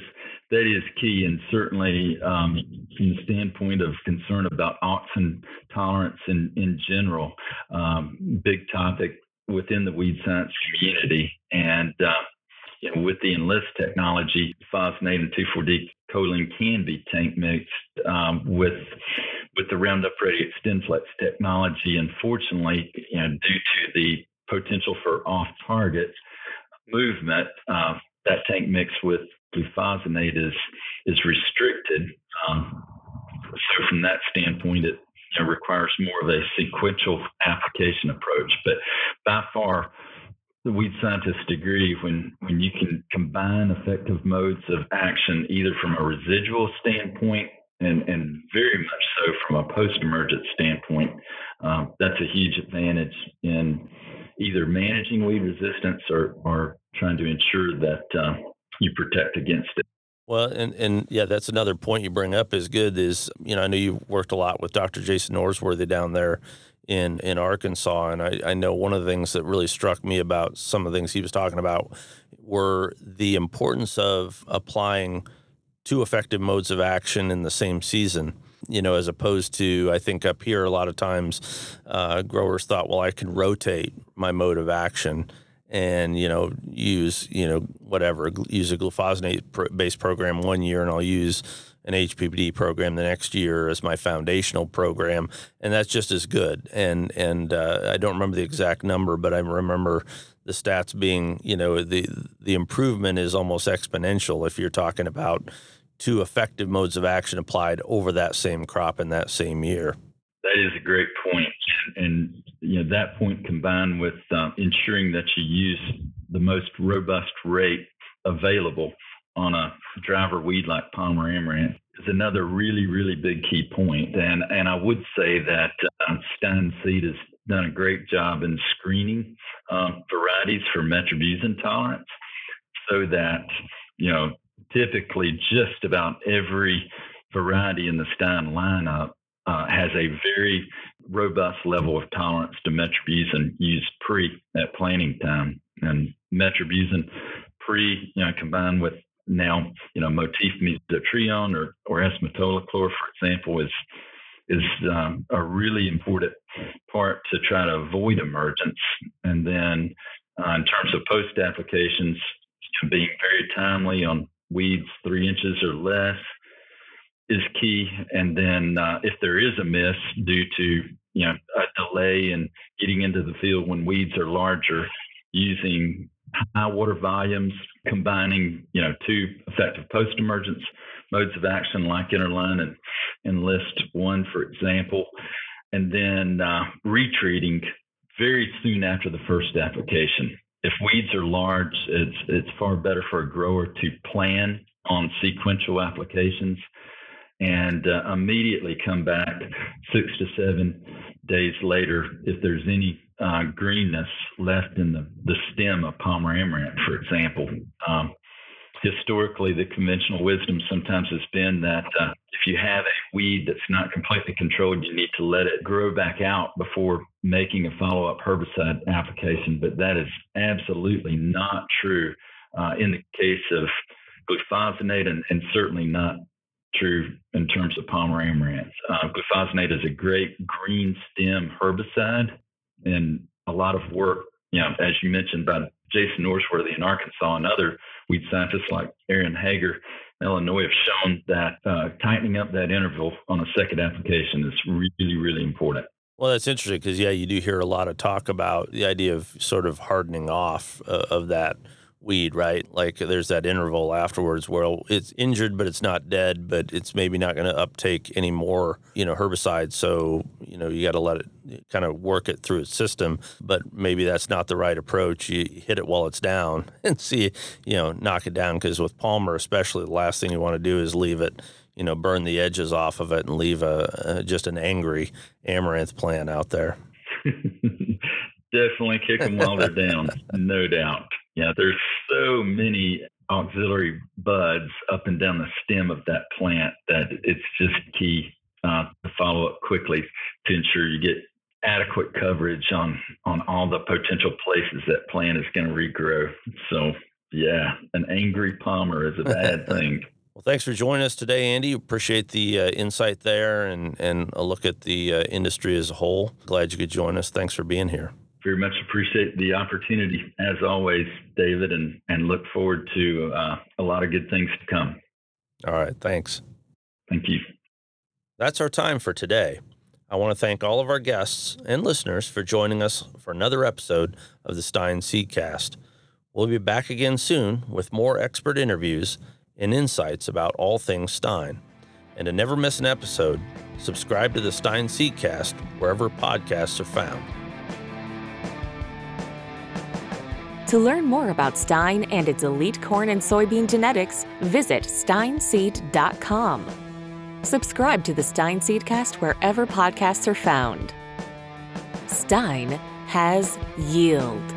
that 0.51 0.67
is 0.67 0.83
key, 1.01 1.25
and 1.27 1.41
certainly 1.51 2.19
um, 2.23 2.87
from 2.97 3.11
the 3.11 3.23
standpoint 3.25 3.81
of 3.81 3.95
concern 4.05 4.47
about 4.47 4.77
auxin 4.83 5.43
tolerance 5.73 6.19
in 6.29 6.53
in 6.57 6.79
general, 6.89 7.33
um, 7.71 8.41
big 8.45 8.61
topic 8.73 9.21
within 9.49 9.85
the 9.85 9.93
weed 9.93 10.19
science 10.25 10.53
community, 10.79 11.31
and 11.53 11.95
uh, 12.01 12.13
you 12.81 12.95
know, 12.95 13.03
with 13.03 13.17
the 13.23 13.35
enlist 13.35 13.67
technology, 13.79 14.55
glufosinate 14.73 15.21
and 15.21 15.33
2,4-D 15.33 15.91
choline 16.13 16.51
can 16.59 16.85
be 16.85 17.03
tank 17.13 17.37
mixed 17.37 17.69
um, 18.07 18.43
with 18.47 18.75
with 19.57 19.71
the 19.71 19.77
Roundup 19.77 20.13
Ready 20.23 20.51
XtendFlex 20.65 21.03
technology. 21.21 21.97
Unfortunately, 21.97 22.91
you 23.11 23.19
know, 23.19 23.29
due 23.29 23.39
to 23.39 23.93
the 23.95 24.17
potential 24.49 24.97
for 25.03 25.27
off-target 25.27 26.13
movement, 26.89 27.49
uh, 27.69 27.95
that 28.27 28.39
tank 28.47 28.69
mix 28.69 28.91
with 29.03 29.21
glufosinate 29.55 30.37
is 30.37 30.55
is 31.07 31.19
restricted. 31.25 32.11
Um, 32.49 32.83
so 33.53 33.89
from 33.89 34.03
that 34.03 34.19
standpoint, 34.31 34.85
it 34.85 34.99
you 35.39 35.45
know, 35.45 35.51
requires 35.51 35.93
more 36.01 36.21
of 36.23 36.29
a 36.29 36.43
sequential 36.59 37.25
application 37.47 38.11
approach. 38.11 38.53
But 38.65 38.75
by 39.25 39.45
far, 39.53 39.93
the 40.65 40.73
weed 40.73 40.93
scientists 41.01 41.49
agree 41.51 41.95
when 42.03 42.33
when 42.41 42.61
you 42.61 42.71
can 42.71 43.05
combine 43.13 43.71
effective 43.71 44.25
modes 44.25 44.63
of 44.69 44.87
action 44.93 45.47
either 45.51 45.73
from 45.81 45.97
a 45.99 46.03
residual 46.03 46.71
standpoint 46.81 47.51
and 47.81 48.03
and 48.09 48.43
very 48.53 48.79
much 48.79 49.05
so 49.19 49.33
from 49.47 49.57
a 49.57 49.75
post-emergent 49.75 50.43
standpoint 50.55 51.11
um, 51.61 51.93
that's 52.01 52.19
a 52.21 52.33
huge 52.33 52.57
advantage 52.59 53.15
in 53.43 53.87
either 54.41 54.65
managing 54.65 55.27
weed 55.27 55.41
resistance 55.41 56.01
or 56.11 56.37
or 56.45 56.77
trying 56.95 57.19
to 57.19 57.25
ensure 57.27 57.79
that 57.79 58.05
uh, 58.19 58.35
you 58.81 58.91
protect 58.97 59.37
against 59.37 59.71
it 59.77 59.87
well, 60.27 60.47
and, 60.47 60.73
and 60.75 61.07
yeah, 61.11 61.27
that's 61.27 61.49
another 61.49 61.75
point 61.75 62.03
you 62.03 62.11
bring 62.11 62.35
up 62.35 62.55
is 62.55 62.69
good. 62.69 62.97
Is 62.97 63.31
you 63.43 63.55
know 63.55 63.63
I 63.63 63.67
know 63.67 63.77
you 63.77 64.01
worked 64.09 64.33
a 64.33 64.37
lot 64.37 64.61
with 64.61 64.73
Dr. 64.73 65.03
Jason 65.03 65.35
Norsworthy 65.35 65.87
down 65.87 66.13
there 66.13 66.41
in 66.89 67.19
in 67.21 67.37
Arkansas, 67.37 68.11
and 68.11 68.23
I, 68.23 68.41
I 68.45 68.55
know 68.55 68.73
one 68.73 68.95
of 68.95 69.05
the 69.05 69.11
things 69.11 69.35
that 69.35 69.43
really 69.45 69.67
struck 69.67 70.03
me 70.03 70.19
about 70.19 70.57
some 70.57 70.87
of 70.87 70.93
the 70.93 70.99
things 70.99 71.13
he 71.13 71.21
was 71.21 71.31
talking 71.31 71.59
about 71.59 71.93
were 72.43 72.95
the 73.01 73.35
importance 73.35 73.99
of 73.99 74.45
applying 74.49 75.27
two 75.85 76.01
effective 76.01 76.41
modes 76.41 76.71
of 76.71 76.81
action 76.81 77.31
in 77.31 77.43
the 77.43 77.51
same 77.51 77.83
season. 77.83 78.33
You 78.67 78.81
know, 78.81 78.95
as 78.95 79.09
opposed 79.09 79.53
to 79.55 79.91
I 79.93 79.99
think 79.99 80.25
up 80.25 80.43
here 80.43 80.65
a 80.65 80.71
lot 80.71 80.89
of 80.89 80.97
times 80.97 81.79
uh, 81.87 82.23
growers 82.23 82.65
thought, 82.65 82.89
well, 82.89 83.01
I 83.01 83.11
can 83.11 83.35
rotate 83.35 83.93
my 84.17 84.33
mode 84.33 84.57
of 84.57 84.71
action 84.71 85.31
and 85.75 86.17
you 86.17 86.29
know 86.29 86.53
use 86.71 87.29
you 87.31 87.47
know 87.47 87.61
whatever 87.81 88.31
use 88.49 88.71
a 88.71 88.79
glufosinate 88.79 89.43
based 89.77 89.99
program 89.99 90.41
one 90.41 90.63
year 90.63 90.81
and 90.81 90.91
I'll 90.91 91.03
use 91.03 91.43
an 91.85 91.93
HPPD 91.93 92.55
program 92.55 92.95
the 92.95 93.03
next 93.03 93.35
year 93.35 93.69
as 93.69 93.83
my 93.83 93.95
foundational 93.95 94.67
program, 94.67 95.29
and 95.61 95.71
that's 95.73 95.89
just 95.89 96.11
as 96.11 96.25
good. 96.25 96.69
And 96.73 97.13
and 97.17 97.53
uh, 97.53 97.91
I 97.93 97.99
don't 97.99 98.15
remember 98.15 98.37
the 98.37 98.43
exact 98.43 98.85
number, 98.85 99.19
but 99.19 99.35
I 99.35 99.39
remember 99.39 100.07
the 100.45 100.53
stats 100.53 100.99
being, 100.99 101.41
you 101.43 101.57
know, 101.57 101.83
the 101.83 102.07
the 102.41 102.55
improvement 102.55 103.19
is 103.19 103.35
almost 103.35 103.67
exponential 103.67 104.47
if 104.47 104.59
you're 104.59 104.71
talking 104.71 105.07
about 105.07 105.51
two 105.99 106.23
effective 106.23 106.69
modes 106.69 106.97
of 106.97 107.05
action 107.05 107.39
applied 107.39 107.83
over 107.85 108.13
that 108.13 108.35
same 108.35 108.65
crop 108.65 108.99
in 108.99 109.11
that 109.11 109.29
same 109.29 109.63
year. 109.65 109.95
That 110.45 110.61
is 110.61 110.73
a 110.77 110.85
great 110.85 111.09
point, 111.33 111.49
and, 111.97 112.43
you 112.61 112.83
know 112.83 112.89
that 112.91 113.19
point 113.19 113.45
combined 113.45 114.01
with 114.01 114.15
um, 114.31 114.55
ensuring 114.57 115.13
that 115.13 115.25
you 115.37 115.43
use 115.43 115.81
the 116.31 116.39
most 116.39 116.71
robust 116.79 117.33
rate 117.45 117.87
available 118.25 118.93
on 119.37 119.55
a 119.55 119.75
driver 120.07 120.41
weed 120.41 120.67
like 120.67 120.85
Palmer 120.93 121.35
amaranth 121.35 121.77
is 121.99 122.05
another 122.09 122.45
really, 122.45 122.87
really 122.87 123.15
big 123.15 123.43
key 123.51 123.71
point. 123.75 124.15
And 124.15 124.43
and 124.51 124.69
I 124.69 124.75
would 124.75 125.03
say 125.17 125.41
that 125.41 125.73
uh, 126.09 126.15
Stine 126.37 126.73
Seed 126.85 127.05
has 127.05 127.15
done 127.49 127.67
a 127.67 127.71
great 127.71 128.09
job 128.09 128.43
in 128.43 128.59
screening 128.79 129.37
um, 129.71 130.05
varieties 130.11 130.63
for 130.73 130.83
metribuzin 130.83 131.61
tolerance, 131.63 132.09
so 132.91 133.07
that 133.07 133.47
you 133.99 134.13
know 134.13 134.31
typically 134.73 135.33
just 135.51 135.85
about 135.85 136.17
every 136.27 136.91
variety 137.33 137.89
in 137.89 137.97
the 137.97 138.07
Stine 138.15 138.49
lineup 138.49 139.13
uh, 139.47 139.67
has 139.69 139.91
a 139.95 140.09
very 140.37 140.67
robust 141.11 141.59
level 141.65 142.03
of 142.03 142.11
tolerance 142.11 142.57
to 142.65 142.71
metribuzin 142.71 143.55
used 143.59 143.91
pre 144.01 144.31
at 144.57 144.75
planting 144.75 145.19
time. 145.21 145.61
And 145.83 146.15
metribuzin 146.33 147.09
pre, 147.61 148.13
you 148.15 148.25
know, 148.25 148.33
combined 148.39 148.81
with 148.81 148.95
now, 149.27 149.73
you 149.95 150.01
know, 150.01 150.11
motif 150.11 150.53
mesotrione 150.63 151.55
or, 151.55 151.75
or 151.87 152.03
S-metolachlor, 152.03 152.67
for 152.73 152.91
example, 153.23 153.61
is 153.61 153.71
is 154.49 154.63
um, 154.91 155.25
a 155.31 155.43
really 155.43 155.89
important 155.89 156.33
part 156.93 157.23
to 157.33 157.39
try 157.49 157.65
to 157.65 157.77
avoid 157.77 158.19
emergence. 158.19 158.79
And 159.25 159.47
then, 159.47 159.95
uh, 160.39 160.51
in 160.57 160.65
terms 160.67 160.95
of 160.95 161.01
post 161.11 161.39
applications, 161.39 162.19
being 162.91 163.09
very 163.21 163.49
timely 163.55 164.05
on 164.05 164.29
weeds 164.51 164.87
three 165.03 165.29
inches 165.29 165.63
or 165.63 165.75
less 165.75 166.19
is 167.29 167.41
key. 167.61 167.89
And 168.11 168.37
then, 168.37 168.77
uh, 168.79 169.01
if 169.03 169.15
there 169.21 169.39
is 169.39 169.59
a 169.61 169.65
miss 169.65 169.97
due 170.25 170.45
to 170.57 170.83
you 171.15 171.27
know 171.27 171.35
a 171.57 171.63
delay 171.77 172.33
in 172.33 172.49
getting 172.81 173.03
into 173.03 173.23
the 173.23 173.35
field 173.41 173.69
when 173.69 173.87
weeds 173.87 174.17
are 174.19 174.27
larger, 174.27 174.87
using 175.33 176.09
high 176.55 176.67
water 176.67 176.95
volumes, 176.95 177.53
combining, 177.87 178.67
you 178.73 178.81
know, 178.81 178.93
two 179.07 179.27
effective 179.47 179.85
post-emergence 179.91 180.63
modes 181.13 181.37
of 181.37 181.45
action 181.45 181.85
like 181.85 182.11
interline 182.11 182.61
and 182.61 182.77
enlist 183.25 183.83
one, 183.93 184.27
for 184.33 184.43
example, 184.43 185.07
and 185.73 185.93
then 185.93 186.41
uh, 186.41 186.65
retreating 186.85 187.61
very 188.19 188.51
soon 188.63 188.85
after 188.85 189.11
the 189.11 189.19
first 189.29 189.57
application. 189.57 190.37
If 190.63 190.73
weeds 190.81 191.15
are 191.15 191.25
large, 191.25 191.75
it's 191.89 192.17
it's 192.29 192.49
far 192.59 192.77
better 192.77 193.05
for 193.11 193.21
a 193.21 193.31
grower 193.31 193.67
to 193.67 193.91
plan 194.13 194.65
on 194.87 195.11
sequential 195.23 195.81
applications 195.81 196.59
and 197.41 197.87
uh, 197.87 198.13
immediately 198.13 198.77
come 198.85 199.05
back 199.05 199.41
six 199.93 200.07
to 200.19 200.27
seven 200.37 200.83
days 201.27 201.55
later 201.63 202.07
if 202.25 202.41
there's 202.43 202.63
any 202.67 203.01
uh, 203.21 203.45
greenness 203.55 204.09
left 204.39 204.77
in 204.77 204.93
the, 204.93 205.07
the 205.25 205.35
stem 205.53 205.85
of 205.85 205.97
Palmer 205.99 206.37
amaranth, 206.37 206.79
for 206.87 206.97
example. 206.97 207.49
Um, 207.87 208.13
historically, 208.83 209.53
the 209.53 209.65
conventional 209.75 210.23
wisdom 210.23 210.61
sometimes 210.69 211.09
has 211.11 211.21
been 211.33 211.61
that 211.63 211.85
uh, 212.01 212.13
if 212.33 212.41
you 212.47 212.57
have 212.61 212.85
a 212.85 213.17
weed 213.17 213.45
that's 213.47 213.59
not 213.71 213.93
completely 213.93 214.35
controlled, 214.37 214.85
you 214.85 214.95
need 214.95 215.09
to 215.17 215.25
let 215.25 215.47
it 215.47 215.65
grow 215.65 215.95
back 215.95 216.21
out 216.21 216.51
before 216.59 217.05
making 217.23 217.67
a 217.67 217.79
follow 217.79 218.07
up 218.07 218.19
herbicide 218.19 218.81
application. 218.89 219.59
But 219.61 219.77
that 219.79 219.97
is 219.97 220.09
absolutely 220.37 221.17
not 221.17 221.67
true 221.81 222.15
uh, 222.59 222.73
in 222.79 222.93
the 222.93 223.03
case 223.19 223.45
of 223.53 223.69
glufosinate 224.29 225.09
and, 225.09 225.23
and 225.31 225.43
certainly 225.53 225.85
not 225.85 226.17
true 226.79 227.17
in 227.33 227.47
terms 227.49 227.77
of 227.79 227.87
Palmer 227.87 228.23
amaranth. 228.23 228.73
Uh, 228.89 229.09
glufosinate 229.09 229.73
is 229.73 229.85
a 229.85 229.93
great 229.93 230.37
green 230.47 230.97
stem 231.13 231.51
herbicide 231.61 232.31
and 232.85 233.27
a 233.47 233.53
lot 233.53 233.75
of 233.75 233.93
work, 233.93 234.19
you 234.51 234.61
know, 234.61 234.71
as 234.81 234.93
you 235.03 235.11
mentioned 235.11 235.47
by 235.47 235.61
Jason 235.93 236.25
Norsworthy 236.25 236.77
in 236.77 236.83
Arkansas 236.83 237.37
and 237.37 237.47
other 237.47 237.79
weed 238.09 238.23
scientists 238.31 238.71
like 238.71 238.93
Aaron 239.09 239.35
Hager, 239.35 239.81
in 240.21 240.27
Illinois 240.27 240.63
have 240.63 240.71
shown 240.87 241.23
that 241.29 241.59
uh, 241.65 241.89
tightening 242.03 242.37
up 242.37 242.53
that 242.53 242.71
interval 242.71 243.13
on 243.29 243.41
a 243.41 243.47
second 243.57 243.81
application 243.81 244.45
is 244.45 244.61
really, 244.67 245.17
really 245.17 245.43
important. 245.43 245.87
Well, 246.17 246.31
that's 246.31 246.47
interesting 246.47 246.79
because 246.79 246.99
yeah, 247.01 247.11
you 247.11 247.27
do 247.27 247.41
hear 247.41 247.59
a 247.59 247.67
lot 247.67 247.89
of 247.89 247.97
talk 247.97 248.29
about 248.29 248.71
the 248.71 248.85
idea 248.85 249.15
of 249.15 249.37
sort 249.41 249.67
of 249.67 249.81
hardening 249.81 250.31
off 250.31 250.81
uh, 250.87 251.07
of 251.11 251.29
that 251.29 251.57
weed, 252.05 252.35
right? 252.35 252.67
Like 252.73 252.99
there's 252.99 253.29
that 253.29 253.47
interval 253.47 253.95
afterwards 253.95 254.49
where 254.49 254.79
it's 254.89 255.13
injured, 255.17 255.57
but 255.57 255.67
it's 255.67 255.83
not 255.83 256.09
dead, 256.09 256.49
but 256.49 256.73
it's 256.73 256.95
maybe 256.95 257.19
not 257.19 257.35
going 257.35 257.47
to 257.47 257.57
uptake 257.57 258.13
any 258.17 258.31
more, 258.31 258.79
you 258.95 259.05
know, 259.05 259.15
herbicide. 259.15 259.73
So, 259.73 260.25
you 260.41 260.57
know, 260.57 260.69
you 260.69 260.87
got 260.87 260.93
to 260.93 261.01
let 261.01 261.19
it 261.19 261.27
kind 261.71 261.85
of 261.85 262.01
work 262.01 262.29
it 262.29 262.41
through 262.41 262.61
its 262.61 262.75
system, 262.75 263.19
but 263.41 263.73
maybe 263.73 264.05
that's 264.05 264.29
not 264.29 264.47
the 264.47 264.57
right 264.57 264.77
approach. 264.77 265.29
You 265.29 265.47
hit 265.51 265.79
it 265.79 265.87
while 265.87 266.07
it's 266.07 266.21
down 266.21 266.67
and 266.85 267.01
see, 267.01 267.33
you 267.65 267.75
know, 267.75 267.93
knock 267.93 268.27
it 268.27 268.35
down. 268.35 268.61
Cause 268.61 268.81
with 268.81 268.97
Palmer, 268.99 269.35
especially 269.35 269.85
the 269.85 269.93
last 269.93 270.21
thing 270.21 270.31
you 270.31 270.41
want 270.41 270.55
to 270.55 270.59
do 270.59 270.81
is 270.81 270.95
leave 270.95 271.21
it, 271.21 271.43
you 271.75 271.85
know, 271.85 271.95
burn 271.95 272.25
the 272.25 272.41
edges 272.41 272.73
off 272.73 273.01
of 273.01 273.13
it 273.13 273.27
and 273.27 273.37
leave 273.37 273.63
a, 273.63 273.91
a 274.05 274.23
just 274.23 274.47
an 274.47 274.59
angry 274.59 275.11
amaranth 275.45 275.97
plant 275.97 276.31
out 276.31 276.51
there. 276.51 276.77
Definitely 278.53 279.01
kick 279.05 279.21
them 279.21 279.37
while 279.37 279.57
they're 279.57 279.69
down, 279.69 280.09
no 280.33 280.69
doubt. 280.69 281.09
Yeah, 281.35 281.53
there's 281.57 281.81
so 282.11 282.43
many 282.43 283.03
auxiliary 283.31 284.01
buds 284.19 284.71
up 284.93 285.07
and 285.07 285.19
down 285.19 285.39
the 285.39 285.47
stem 285.65 285.91
of 285.91 286.05
that 286.07 286.23
plant 286.39 286.75
that 286.89 287.05
it's 287.23 287.41
just 287.59 287.75
key 287.99 288.31
uh, 288.63 288.85
to 289.05 289.11
follow 289.19 289.49
up 289.49 289.61
quickly 289.63 290.03
to 290.47 290.55
ensure 290.55 290.89
you 290.89 291.01
get 291.01 291.17
adequate 291.65 292.13
coverage 292.15 292.67
on 292.73 293.01
on 293.25 293.41
all 293.49 293.69
the 293.69 293.81
potential 293.81 294.33
places 294.45 294.83
that 294.87 295.09
plant 295.11 295.39
is 295.39 295.45
going 295.55 295.67
to 295.67 295.73
regrow. 295.73 296.31
So 296.71 296.93
yeah, 297.33 297.75
an 297.95 298.07
angry 298.11 298.57
palmer 298.59 299.09
is 299.09 299.19
a 299.19 299.25
bad 299.25 299.67
thing. 299.69 300.03
Well, 300.35 300.43
thanks 300.43 300.65
for 300.65 300.73
joining 300.73 301.05
us 301.05 301.15
today, 301.15 301.55
Andy. 301.55 301.73
Appreciate 301.73 302.29
the 302.29 302.61
uh, 302.61 302.69
insight 302.71 303.21
there 303.21 303.67
and, 303.67 303.95
and 304.01 304.31
a 304.33 304.43
look 304.43 304.65
at 304.65 304.81
the 304.81 305.15
uh, 305.15 305.23
industry 305.23 305.77
as 305.77 305.93
a 305.93 305.95
whole. 305.95 306.33
Glad 306.45 306.73
you 306.73 306.79
could 306.79 306.91
join 306.91 307.17
us. 307.17 307.31
Thanks 307.31 307.55
for 307.55 307.63
being 307.63 307.89
here. 307.89 308.13
Very 308.45 308.59
much 308.59 308.73
appreciate 308.87 309.37
the 309.39 309.55
opportunity, 309.55 310.23
as 310.39 310.57
always, 310.67 311.07
David, 311.35 311.73
and, 311.73 312.01
and 312.09 312.29
look 312.29 312.43
forward 312.53 312.89
to 312.95 313.33
uh, 313.35 313.57
a 313.79 313.83
lot 313.83 314.03
of 314.03 314.11
good 314.11 314.29
things 314.29 314.51
to 314.61 314.67
come. 314.67 315.01
All 315.67 315.73
right. 315.73 315.95
Thanks. 315.99 316.43
Thank 317.09 317.27
you. 317.27 317.39
That's 318.39 318.61
our 318.61 318.69
time 318.69 318.99
for 318.99 319.15
today. 319.15 319.61
I 320.11 320.17
want 320.17 320.33
to 320.33 320.39
thank 320.39 320.63
all 320.63 320.81
of 320.81 320.91
our 320.91 320.99
guests 320.99 321.57
and 321.65 321.83
listeners 321.83 322.29
for 322.29 322.43
joining 322.43 322.83
us 322.83 323.05
for 323.19 323.31
another 323.31 323.65
episode 323.65 324.17
of 324.45 324.57
the 324.57 324.63
Stine 324.63 325.01
Seedcast. 325.01 325.77
We'll 326.35 326.47
be 326.47 326.59
back 326.59 326.91
again 326.91 327.17
soon 327.17 327.63
with 327.69 327.93
more 327.93 328.19
expert 328.19 328.59
interviews 328.59 329.17
and 329.57 329.73
insights 329.73 330.29
about 330.29 330.55
all 330.59 330.79
things 330.79 331.13
Stine. 331.13 331.61
And 332.17 332.27
to 332.27 332.33
never 332.33 332.57
miss 332.57 332.79
an 332.79 332.87
episode, 332.87 333.41
subscribe 333.79 334.35
to 334.35 334.41
the 334.41 334.53
Stine 334.53 334.89
Seedcast 334.89 335.55
wherever 335.79 336.11
podcasts 336.11 336.79
are 336.81 336.85
found. 336.85 337.25
To 340.75 340.81
learn 340.81 341.05
more 341.05 341.29
about 341.29 341.57
Stine 341.57 342.03
and 342.11 342.29
its 342.29 342.43
elite 342.43 342.83
corn 342.83 343.11
and 343.11 343.21
soybean 343.21 343.69
genetics, 343.69 344.27
visit 344.41 344.83
stineseed.com. 344.83 346.67
Subscribe 347.45 348.03
to 348.03 348.13
the 348.13 348.25
Stine 348.25 348.59
Seedcast 348.59 349.21
wherever 349.21 349.69
podcasts 349.69 350.27
are 350.27 350.35
found. 350.35 350.93
Stine 352.09 352.73
has 353.07 353.57
yield. 353.79 354.54